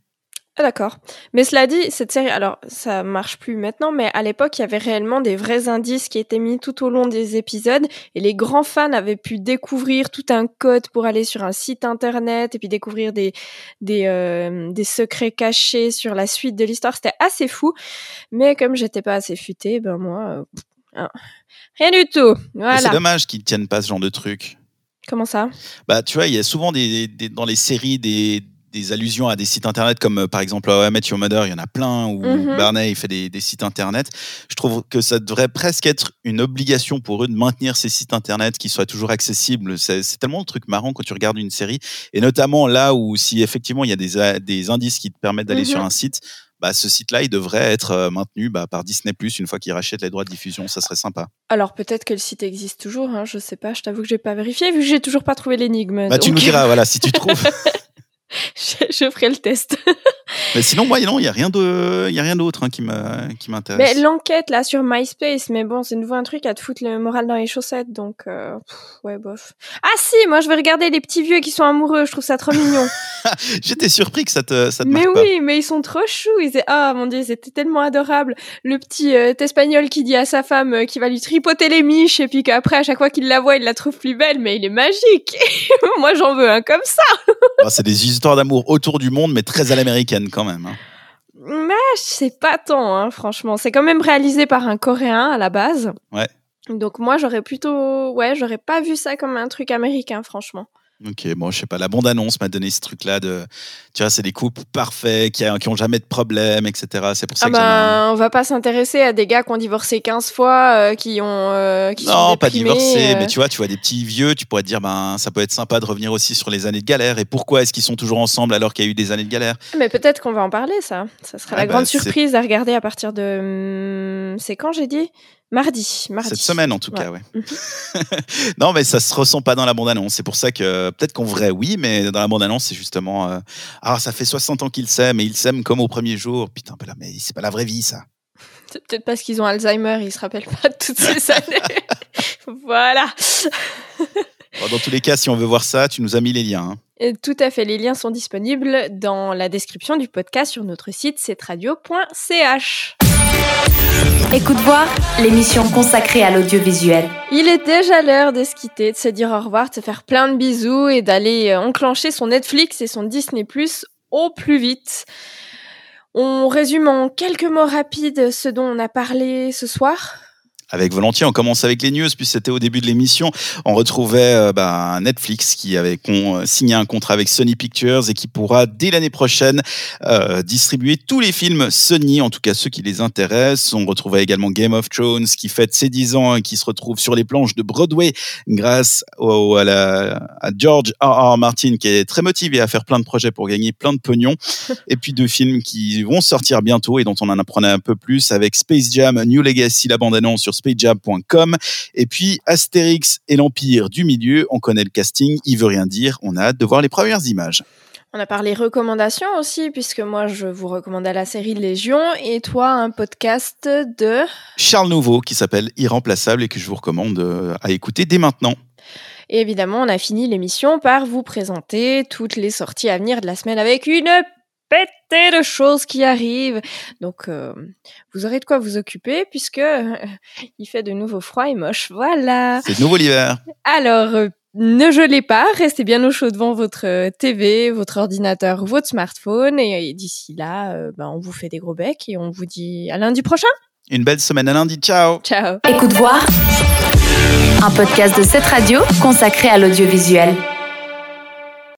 Ah, 0.55 0.61
d'accord. 0.61 0.97
Mais 1.33 1.43
cela 1.43 1.65
dit, 1.65 1.89
cette 1.89 2.11
série, 2.11 2.29
alors 2.29 2.59
ça 2.67 3.01
marche 3.01 3.39
plus 3.39 3.55
maintenant, 3.55 3.91
mais 3.91 4.11
à 4.13 4.21
l'époque, 4.21 4.59
il 4.59 4.61
y 4.61 4.63
avait 4.63 4.77
réellement 4.77 5.19
des 5.19 5.35
vrais 5.35 5.67
indices 5.67 6.09
qui 6.09 6.19
étaient 6.19 6.37
mis 6.37 6.59
tout 6.59 6.85
au 6.85 6.91
long 6.91 7.07
des 7.07 7.37
épisodes 7.37 7.87
et 8.13 8.19
les 8.19 8.35
grands 8.35 8.61
fans 8.61 8.93
avaient 8.93 9.15
pu 9.15 9.39
découvrir 9.39 10.11
tout 10.11 10.25
un 10.29 10.45
code 10.45 10.87
pour 10.89 11.07
aller 11.07 11.23
sur 11.23 11.43
un 11.43 11.53
site 11.53 11.85
internet 11.85 12.53
et 12.53 12.59
puis 12.59 12.67
découvrir 12.67 13.13
des, 13.13 13.33
des, 13.81 14.05
euh, 14.05 14.71
des 14.71 14.83
secrets 14.83 15.31
cachés 15.31 15.89
sur 15.89 16.13
la 16.13 16.27
suite 16.27 16.55
de 16.55 16.65
l'histoire. 16.65 16.93
C'était 16.93 17.15
assez 17.19 17.47
fou. 17.47 17.73
Mais 18.31 18.55
comme 18.55 18.75
j'étais 18.75 19.01
pas 19.01 19.15
assez 19.15 19.35
futée, 19.35 19.79
ben 19.79 19.97
moi, 19.97 20.21
euh, 20.27 20.43
ah, 20.95 21.09
rien 21.79 21.91
du 21.91 22.05
tout. 22.09 22.35
Voilà. 22.53 22.77
C'est 22.79 22.89
dommage 22.91 23.25
qu'ils 23.27 23.43
tiennent 23.43 23.67
pas 23.67 23.81
ce 23.81 23.87
genre 23.87 23.99
de 23.99 24.09
truc. 24.09 24.57
Comment 25.07 25.25
ça? 25.25 25.49
Bah, 25.87 26.01
tu 26.03 26.17
vois, 26.17 26.27
il 26.27 26.33
y 26.33 26.37
a 26.37 26.43
souvent 26.43 26.71
des, 26.71 27.07
des- 27.07 27.29
dans 27.29 27.43
les 27.45 27.57
séries 27.57 27.99
des, 27.99 28.41
des 28.71 28.91
allusions 28.93 29.27
à 29.27 29.35
des 29.35 29.43
sites 29.45 29.65
internet 29.65 29.99
comme 29.99 30.17
euh, 30.17 30.27
par 30.27 30.39
exemple 30.41 30.69
I 30.71 30.89
Met 30.91 31.01
Your 31.09 31.19
Mother, 31.19 31.45
il 31.45 31.49
y 31.49 31.53
en 31.53 31.57
a 31.57 31.67
plein, 31.67 32.07
où 32.07 32.23
Mhm. 32.25 32.55
Barney 32.57 32.89
il 32.91 32.95
fait 32.95 33.09
des, 33.09 33.29
des 33.29 33.41
sites 33.41 33.63
internet. 33.63 34.09
Je 34.49 34.55
trouve 34.55 34.81
que 34.89 35.01
ça 35.01 35.19
devrait 35.19 35.49
presque 35.49 35.85
être 35.85 36.13
une 36.23 36.39
obligation 36.39 37.01
pour 37.01 37.23
eux 37.23 37.27
de 37.27 37.35
maintenir 37.35 37.75
ces 37.75 37.89
sites 37.89 38.13
internet 38.13 38.57
qui 38.57 38.69
soient 38.69 38.85
toujours 38.85 39.11
accessibles. 39.11 39.77
C'est 39.77 40.01
tellement 40.19 40.39
le 40.39 40.45
truc 40.45 40.67
marrant 40.69 40.93
quand 40.93 41.03
tu 41.03 41.13
regardes 41.13 41.37
une 41.37 41.51
série, 41.51 41.79
et 42.13 42.21
notamment 42.21 42.65
là 42.65 42.93
où 42.95 43.15
si 43.17 43.43
effectivement 43.43 43.83
il 43.83 43.89
y 43.89 43.93
a 43.93 44.39
des, 44.39 44.69
indices 44.69 44.99
qui 44.99 45.11
te 45.11 45.19
permettent 45.19 45.47
d'aller 45.47 45.61
Mhm. 45.61 45.67
sur 45.67 45.81
un 45.83 45.89
site, 45.89 46.21
bah, 46.63 46.71
ce 46.71 46.87
site-là, 46.87 47.23
il 47.23 47.29
devrait 47.29 47.73
être 47.73 47.91
euh, 47.91 48.09
maintenu 48.09 48.49
bah, 48.49 48.67
par 48.67 48.85
Disney+, 48.85 49.13
une 49.37 49.47
fois 49.47 49.59
qu'ils 49.59 49.73
rachètent 49.73 50.01
les 50.01 50.09
droits 50.09 50.23
de 50.23 50.29
diffusion, 50.29 50.69
ça 50.69 50.79
serait 50.79 50.95
sympa. 50.95 51.27
Alors 51.49 51.73
peut-être 51.73 52.05
que 52.05 52.13
le 52.13 52.19
site 52.19 52.41
existe 52.41 52.79
toujours, 52.79 53.09
hein, 53.09 53.25
je 53.25 53.37
sais 53.37 53.57
pas, 53.57 53.73
je 53.73 53.81
t'avoue 53.81 54.01
que 54.01 54.07
j'ai 54.07 54.17
pas 54.17 54.33
vérifié 54.33 54.71
vu 54.71 54.79
que 54.79 54.85
j'ai 54.85 55.01
toujours 55.01 55.25
pas 55.25 55.35
trouvé 55.35 55.57
l'énigme. 55.57 56.07
Bah, 56.07 56.17
tu 56.17 56.31
nous 56.31 56.39
diras, 56.39 56.65
voilà, 56.67 56.85
si 56.85 57.01
tu 57.01 57.11
trouves. 57.11 57.33
je, 58.55 58.85
je 58.89 59.09
ferai 59.09 59.29
le 59.29 59.35
test. 59.37 59.77
Mais 60.55 60.61
sinon, 60.61 60.85
moi, 60.85 60.99
non, 61.01 61.19
il 61.19 61.23
n'y 61.23 61.27
a 61.27 61.31
rien 61.31 61.49
de, 61.49 62.07
il 62.09 62.15
y 62.15 62.19
a 62.19 62.23
rien 62.23 62.35
d'autre 62.35 62.63
hein, 62.63 62.69
qui 62.69 62.81
qui 63.39 63.49
Mais 63.49 63.55
m'intéresse. 63.55 63.97
l'enquête 64.01 64.49
là 64.49 64.63
sur 64.63 64.81
MySpace, 64.83 65.49
mais 65.49 65.63
bon, 65.63 65.83
c'est 65.83 65.95
nouveau 65.95 66.15
un 66.15 66.23
truc 66.23 66.45
à 66.45 66.53
te 66.53 66.61
foutre 66.61 66.83
le 66.83 66.97
moral 66.99 67.27
dans 67.27 67.35
les 67.35 67.47
chaussettes, 67.47 67.91
donc 67.91 68.21
euh, 68.27 68.55
pff, 68.67 68.77
ouais 69.03 69.17
bof. 69.17 69.53
Ah 69.83 69.87
si, 69.97 70.15
moi 70.27 70.41
je 70.41 70.47
vais 70.49 70.55
regarder 70.55 70.89
les 70.89 71.01
petits 71.01 71.21
vieux 71.23 71.39
qui 71.39 71.51
sont 71.51 71.63
amoureux, 71.63 72.05
je 72.05 72.11
trouve 72.11 72.23
ça 72.23 72.37
trop 72.37 72.51
mignon. 72.51 72.85
J'étais 73.63 73.89
surpris 73.89 74.25
que 74.25 74.31
ça 74.31 74.43
te, 74.43 74.69
ça 74.71 74.83
te 74.83 74.89
mais 74.89 75.03
marque 75.03 75.13
pas. 75.15 75.21
oui, 75.21 75.39
mais 75.41 75.57
ils 75.57 75.63
sont 75.63 75.81
trop 75.81 76.05
choux. 76.07 76.29
Ils 76.41 76.47
étaient, 76.47 76.63
ah 76.67 76.93
mon 76.95 77.05
dieu, 77.05 77.23
c'était 77.23 77.51
tellement 77.51 77.81
adorable. 77.81 78.35
Le 78.63 78.77
petit 78.79 79.15
euh, 79.15 79.33
espagnol 79.39 79.89
qui 79.89 80.03
dit 80.03 80.15
à 80.15 80.25
sa 80.25 80.43
femme 80.43 80.73
euh, 80.73 80.85
qu'il 80.85 81.01
va 81.01 81.09
lui 81.09 81.21
tripoter 81.21 81.69
les 81.69 81.83
miches 81.83 82.19
et 82.19 82.27
puis 82.27 82.43
qu'après 82.43 82.77
à 82.77 82.83
chaque 82.83 82.97
fois 82.97 83.09
qu'il 83.09 83.27
la 83.27 83.39
voit, 83.39 83.55
il 83.57 83.63
la 83.63 83.73
trouve 83.73 83.97
plus 83.97 84.15
belle, 84.15 84.39
mais 84.39 84.55
il 84.57 84.65
est 84.65 84.69
magique. 84.69 85.37
moi 85.99 86.13
j'en 86.15 86.35
veux 86.35 86.49
un 86.49 86.61
comme 86.61 86.81
ça. 86.83 87.03
Ah, 87.63 87.69
c'est 87.69 87.83
des 87.83 88.05
d'amour 88.35 88.69
autour 88.69 88.99
du 88.99 89.09
monde, 89.11 89.33
mais 89.33 89.43
très 89.43 89.71
à 89.71 89.75
l'américaine 89.75 90.29
quand 90.29 90.43
même. 90.43 90.65
hein. 90.65 90.75
Mais 91.45 91.73
c'est 91.95 92.39
pas 92.39 92.57
tant, 92.57 92.95
hein, 92.95 93.11
franchement. 93.11 93.57
C'est 93.57 93.71
quand 93.71 93.83
même 93.83 94.01
réalisé 94.01 94.45
par 94.45 94.67
un 94.67 94.77
Coréen 94.77 95.29
à 95.29 95.37
la 95.37 95.49
base. 95.49 95.91
Ouais. 96.11 96.27
Donc 96.69 96.99
moi, 96.99 97.17
j'aurais 97.17 97.41
plutôt... 97.41 98.11
Ouais, 98.13 98.35
j'aurais 98.35 98.57
pas 98.57 98.81
vu 98.81 98.95
ça 98.95 99.17
comme 99.17 99.35
un 99.35 99.47
truc 99.47 99.69
américain, 99.71 100.23
franchement. 100.23 100.67
Ok, 101.05 101.27
bon, 101.35 101.51
je 101.51 101.59
sais 101.59 101.65
pas. 101.65 101.77
La 101.77 101.89
bande-annonce 101.89 102.39
m'a 102.39 102.47
donné 102.47 102.69
ce 102.69 102.79
truc-là 102.79 103.19
de, 103.19 103.45
tu 103.93 104.03
vois, 104.03 104.09
c'est 104.09 104.21
des 104.21 104.31
couples 104.31 104.61
parfaits 104.71 105.31
qui, 105.33 105.43
ont 105.67 105.75
jamais 105.75 105.99
de 105.99 106.05
problème, 106.05 106.65
etc. 106.65 107.11
C'est 107.13 107.27
pour 107.27 107.37
ça 107.37 107.47
Ah 107.47 107.49
que 107.49 107.53
ben, 107.57 108.11
on 108.13 108.15
va 108.15 108.29
pas 108.29 108.45
s'intéresser 108.45 109.01
à 109.01 109.11
des 109.11 109.27
gars 109.27 109.43
qui 109.43 109.51
ont 109.51 109.57
divorcé 109.57 109.99
15 109.99 110.31
fois, 110.31 110.75
euh, 110.77 110.95
qui 110.95 111.19
ont... 111.19 111.25
euh, 111.27 111.91
qui 111.93 112.05
sont 112.05 112.11
Non, 112.13 112.37
pas 112.37 112.49
divorcés, 112.49 113.15
euh. 113.15 113.19
mais 113.19 113.27
tu 113.27 113.35
vois, 113.39 113.49
tu 113.49 113.57
vois 113.57 113.67
des 113.67 113.75
petits 113.75 114.05
vieux, 114.05 114.33
tu 114.33 114.45
pourrais 114.45 114.61
te 114.61 114.67
dire, 114.67 114.79
ben, 114.79 115.17
ça 115.17 115.29
peut 115.29 115.41
être 115.41 115.51
sympa 115.51 115.81
de 115.81 115.85
revenir 115.85 116.11
aussi 116.13 116.35
sur 116.35 116.49
les 116.49 116.67
années 116.67 116.79
de 116.81 116.85
galère. 116.85 117.19
Et 117.19 117.25
pourquoi 117.25 117.63
est-ce 117.63 117.73
qu'ils 117.73 117.83
sont 117.83 117.97
toujours 117.97 118.19
ensemble 118.19 118.53
alors 118.53 118.73
qu'il 118.73 118.85
y 118.85 118.87
a 118.87 118.91
eu 118.91 118.93
des 118.95 119.11
années 119.11 119.25
de 119.25 119.29
galère? 119.31 119.55
Mais 119.77 119.89
peut-être 119.89 120.21
qu'on 120.21 120.31
va 120.31 120.43
en 120.43 120.49
parler, 120.49 120.75
ça. 120.81 121.07
Ça 121.21 121.37
sera 121.37 121.55
Ah 121.55 121.59
la 121.59 121.65
bah, 121.65 121.73
grande 121.73 121.85
c'est- 121.85 121.99
surprise 121.99 122.33
à 122.33 122.39
regarder 122.41 122.73
à 122.75 122.81
partir 122.81 123.11
de... 123.11 124.31
hum, 124.33 124.39
C'est 124.39 124.55
quand 124.55 124.71
j'ai 124.71 124.87
dit? 124.87 125.09
Mardi. 125.53 126.07
Mardi. 126.09 126.29
Cette 126.29 126.39
semaine, 126.39 126.71
en 126.71 126.79
tout 126.79 126.91
cas, 126.91 127.11
ouais. 127.11 127.21
Mhm. 127.35 127.43
non, 128.57 128.73
mais 128.73 128.83
ça 128.83 128.99
se 128.99 129.13
ressent 129.13 129.41
pas 129.41 129.53
dans 129.55 129.65
la 129.65 129.73
bande-annonce. 129.75 130.15
C'est 130.15 130.23
pour 130.23 130.35
ça 130.35 130.51
que 130.51 130.89
peut-être 130.89 131.13
qu'en 131.13 131.23
vrai, 131.23 131.51
oui, 131.51 131.75
mais 131.77 132.11
dans 132.11 132.19
la 132.19 132.27
bande-annonce, 132.27 132.65
c'est 132.65 132.75
justement. 132.75 133.29
euh, 133.29 133.39
ah, 133.83 133.99
ça 133.99 134.11
fait 134.11 134.25
60 134.25 134.63
ans 134.63 134.69
qu'ils 134.69 134.87
s'aiment 134.89 135.19
et 135.19 135.23
ils 135.23 135.37
s'aiment 135.37 135.63
comme 135.63 135.79
au 135.79 135.87
premier 135.87 136.17
jour. 136.17 136.49
Putain, 136.49 136.75
mais 136.81 136.87
là, 136.87 136.93
mais 136.97 137.13
c'est 137.19 137.33
pas 137.35 137.41
la 137.41 137.51
vraie 137.51 137.65
vie, 137.65 137.83
ça. 137.83 138.03
C'est 138.71 138.83
peut-être 138.87 139.05
parce 139.05 139.21
qu'ils 139.21 139.39
ont 139.41 139.45
Alzheimer, 139.45 139.99
ils 140.01 140.11
se 140.11 140.17
rappellent 140.17 140.47
pas 140.61 140.69
de 140.69 140.75
toutes 140.83 140.99
ces 140.99 141.31
années. 141.31 141.61
voilà. 142.65 143.05
Bon, 144.59 144.67
dans 144.71 144.79
tous 144.79 144.89
les 144.89 145.01
cas, 145.01 145.17
si 145.17 145.29
on 145.29 145.35
veut 145.35 145.45
voir 145.45 145.63
ça, 145.63 145.87
tu 145.87 146.01
nous 146.01 146.15
as 146.15 146.21
mis 146.21 146.33
les 146.33 146.43
liens. 146.43 146.71
hein. 146.71 146.75
Et 146.99 147.13
tout 147.13 147.35
à 147.39 147.51
fait, 147.51 147.65
les 147.65 147.77
liens 147.77 147.93
sont 147.95 148.09
disponibles 148.11 148.87
dans 148.91 149.33
la 149.33 149.49
description 149.49 149.97
du 149.97 150.07
podcast 150.07 150.51
sur 150.51 150.63
notre 150.63 150.89
site 150.91 151.19
cetradio.ch. 151.19 152.97
Écoute 154.33 154.57
voir, 154.57 154.87
l'émission 155.21 155.63
consacrée 155.69 156.23
à 156.23 156.31
l'audiovisuel. 156.31 157.07
Il 157.31 157.47
est 157.47 157.63
déjà 157.63 158.01
l'heure 158.01 158.33
de 158.33 158.43
se 158.43 158.55
quitter, 158.55 158.91
de 158.91 158.97
se 158.97 159.07
dire 159.07 159.29
au 159.29 159.39
revoir, 159.39 159.69
de 159.69 159.75
se 159.75 159.79
faire 159.79 160.01
plein 160.01 160.27
de 160.27 160.37
bisous 160.37 160.89
et 160.89 161.03
d'aller 161.03 161.51
euh, 161.51 161.59
enclencher 161.59 162.09
son 162.09 162.27
Netflix 162.27 162.81
et 162.81 162.87
son 162.87 163.03
Disney 163.03 163.43
Plus 163.43 163.85
au 164.09 164.31
plus 164.31 164.57
vite. 164.57 165.05
On 166.15 166.47
résume 166.47 166.87
en 166.87 167.09
quelques 167.09 167.43
mots 167.43 167.65
rapides 167.65 168.31
ce 168.31 168.49
dont 168.49 168.63
on 168.63 168.79
a 168.79 168.89
parlé 168.89 169.51
ce 169.51 169.67
soir. 169.67 170.15
Avec 170.73 170.91
volontiers, 170.91 171.23
on 171.27 171.31
commence 171.31 171.63
avec 171.63 171.83
les 171.83 171.91
news, 171.91 172.07
puis 172.17 172.25
c'était 172.25 172.49
au 172.49 172.57
début 172.57 172.81
de 172.81 172.87
l'émission. 172.87 173.31
On 173.63 173.75
retrouvait 173.75 174.33
euh, 174.33 174.53
bah, 174.53 174.97
Netflix 175.03 175.53
qui 175.53 175.77
avait 175.77 175.97
con- 175.97 176.37
euh, 176.37 176.45
signé 176.47 176.73
un 176.73 176.85
contrat 176.85 177.13
avec 177.13 177.29
Sony 177.29 177.55
Pictures 177.55 178.09
et 178.09 178.15
qui 178.15 178.27
pourra, 178.27 178.65
dès 178.65 178.89
l'année 178.89 179.11
prochaine, 179.11 179.61
euh, 180.03 180.41
distribuer 180.41 180.97
tous 180.97 181.19
les 181.19 181.31
films 181.31 181.69
Sony, 181.69 182.21
en 182.21 182.31
tout 182.31 182.39
cas 182.41 182.55
ceux 182.55 182.71
qui 182.71 182.81
les 182.81 183.01
intéressent. 183.01 183.73
On 183.75 183.85
retrouvait 183.85 184.23
également 184.23 184.49
Game 184.49 184.73
of 184.73 184.89
Thrones 184.89 185.25
qui 185.27 185.47
fête 185.47 185.75
ses 185.75 185.89
10 185.89 186.15
ans 186.15 186.35
et 186.37 186.41
qui 186.41 186.57
se 186.57 186.65
retrouve 186.65 186.97
sur 186.97 187.13
les 187.13 187.23
planches 187.23 187.53
de 187.53 187.61
Broadway 187.61 188.11
grâce 188.47 189.03
au- 189.19 189.57
à, 189.57 189.63
la- 189.63 190.15
à 190.41 190.49
George 190.57 190.91
R. 190.99 191.33
R. 191.33 191.37
Martin 191.37 191.77
qui 191.77 191.87
est 191.87 192.05
très 192.05 192.23
motivé 192.23 192.59
à 192.59 192.65
faire 192.67 192.83
plein 192.83 192.97
de 192.99 193.05
projets 193.05 193.29
pour 193.31 193.47
gagner 193.47 193.73
plein 193.73 193.93
de 193.93 193.99
pognon. 193.99 194.35
et 194.87 194.95
puis 194.97 195.13
deux 195.13 195.27
films 195.27 195.61
qui 195.61 196.01
vont 196.01 196.19
sortir 196.19 196.63
bientôt 196.63 196.97
et 196.97 197.03
dont 197.03 197.15
on 197.21 197.29
en 197.29 197.37
apprenait 197.37 197.69
un 197.69 197.77
peu 197.79 197.95
plus 197.95 198.31
avec 198.31 198.55
Space 198.55 198.91
Jam 198.91 199.21
New 199.23 199.43
Legacy, 199.43 199.87
la 199.87 199.99
bande-annonce 199.99 200.41
sur 200.41 200.55
spacejam.com 200.63 201.55
et 201.93 202.05
puis 202.05 202.39
Astérix 202.45 203.19
et 203.27 203.35
l'Empire 203.35 203.89
du 203.89 204.03
Milieu. 204.03 204.47
On 204.49 204.59
connaît 204.59 204.83
le 204.83 204.89
casting, 204.89 205.37
il 205.45 205.57
veut 205.57 205.67
rien 205.67 205.85
dire. 205.85 206.17
On 206.21 206.35
a 206.37 206.43
hâte 206.43 206.57
de 206.57 206.65
voir 206.65 206.81
les 206.81 206.89
premières 206.89 207.25
images. 207.25 207.63
On 208.15 208.19
a 208.19 208.27
parlé 208.27 208.53
recommandations 208.53 209.27
aussi, 209.39 209.71
puisque 209.71 209.99
moi 209.99 210.27
je 210.27 210.45
vous 210.45 210.67
recommandais 210.67 211.13
la 211.13 211.25
série 211.25 211.55
Légion 211.55 211.99
et 212.23 212.41
toi 212.41 212.69
un 212.69 212.91
podcast 212.91 213.67
de... 213.67 214.19
Charles 214.55 214.89
Nouveau 214.89 215.19
qui 215.19 215.33
s'appelle 215.33 215.71
Irremplaçable 215.77 216.43
et 216.43 216.47
que 216.47 216.59
je 216.59 216.67
vous 216.67 216.75
recommande 216.75 217.17
euh, 217.17 217.55
à 217.61 217.71
écouter 217.71 218.05
dès 218.05 218.19
maintenant. 218.19 218.53
Et 219.29 219.41
évidemment, 219.41 219.81
on 219.81 219.89
a 219.89 219.97
fini 219.97 220.27
l'émission 220.27 220.77
par 220.77 221.07
vous 221.07 221.23
présenter 221.23 222.03
toutes 222.07 222.35
les 222.35 222.51
sorties 222.51 222.89
à 222.89 222.99
venir 222.99 223.19
de 223.19 223.25
la 223.25 223.35
semaine 223.35 223.57
avec 223.57 223.87
une 223.87 224.09
pétée 224.73 225.37
de 225.37 225.43
choses 225.43 225.85
qui 225.85 226.03
arrivent. 226.03 226.61
Donc, 226.99 227.27
euh, 227.27 227.53
vous 228.13 228.25
aurez 228.25 228.39
de 228.39 228.45
quoi 228.45 228.57
vous 228.57 228.77
occuper 228.77 229.25
puisque 229.29 229.59
euh, 229.59 229.95
il 230.57 230.65
fait 230.65 230.83
de 230.83 230.91
nouveau 230.91 231.21
froid 231.21 231.47
et 231.47 231.55
moche. 231.55 231.91
Voilà. 231.91 232.61
C'est 232.65 232.77
de 232.77 232.81
nouveau 232.81 232.97
l'hiver. 232.97 233.37
Alors, 233.63 234.15
euh, 234.15 234.29
ne 234.55 234.91
gelez 234.91 235.21
pas, 235.21 235.47
restez 235.55 235.83
bien 235.83 236.03
au 236.03 236.11
chaud 236.11 236.29
devant 236.29 236.53
votre 236.53 236.85
euh, 236.85 237.09
TV, 237.09 237.71
votre 237.71 237.97
ordinateur 237.97 238.63
ou 238.63 238.65
votre 238.65 238.87
smartphone. 238.87 239.59
Et, 239.59 239.89
et 239.89 239.93
d'ici 239.93 240.35
là, 240.35 240.73
euh, 240.73 240.91
ben, 240.97 241.07
on 241.07 241.19
vous 241.19 241.31
fait 241.31 241.49
des 241.49 241.59
gros 241.59 241.73
becs 241.73 242.07
et 242.07 242.17
on 242.17 242.31
vous 242.31 242.45
dit 242.45 242.89
à 242.91 242.97
lundi 242.97 243.21
prochain. 243.21 243.47
Une 243.91 244.03
belle 244.03 244.19
semaine 244.19 244.47
à 244.47 244.53
lundi. 244.53 244.75
Ciao. 244.77 245.19
Ciao. 245.21 245.57
Écoute 245.67 245.93
voir. 245.93 246.25
Un 247.63 247.71
podcast 247.71 248.17
de 248.17 248.23
cette 248.23 248.45
radio 248.45 248.81
consacré 249.01 249.49
à 249.49 249.57
l'audiovisuel. 249.57 250.35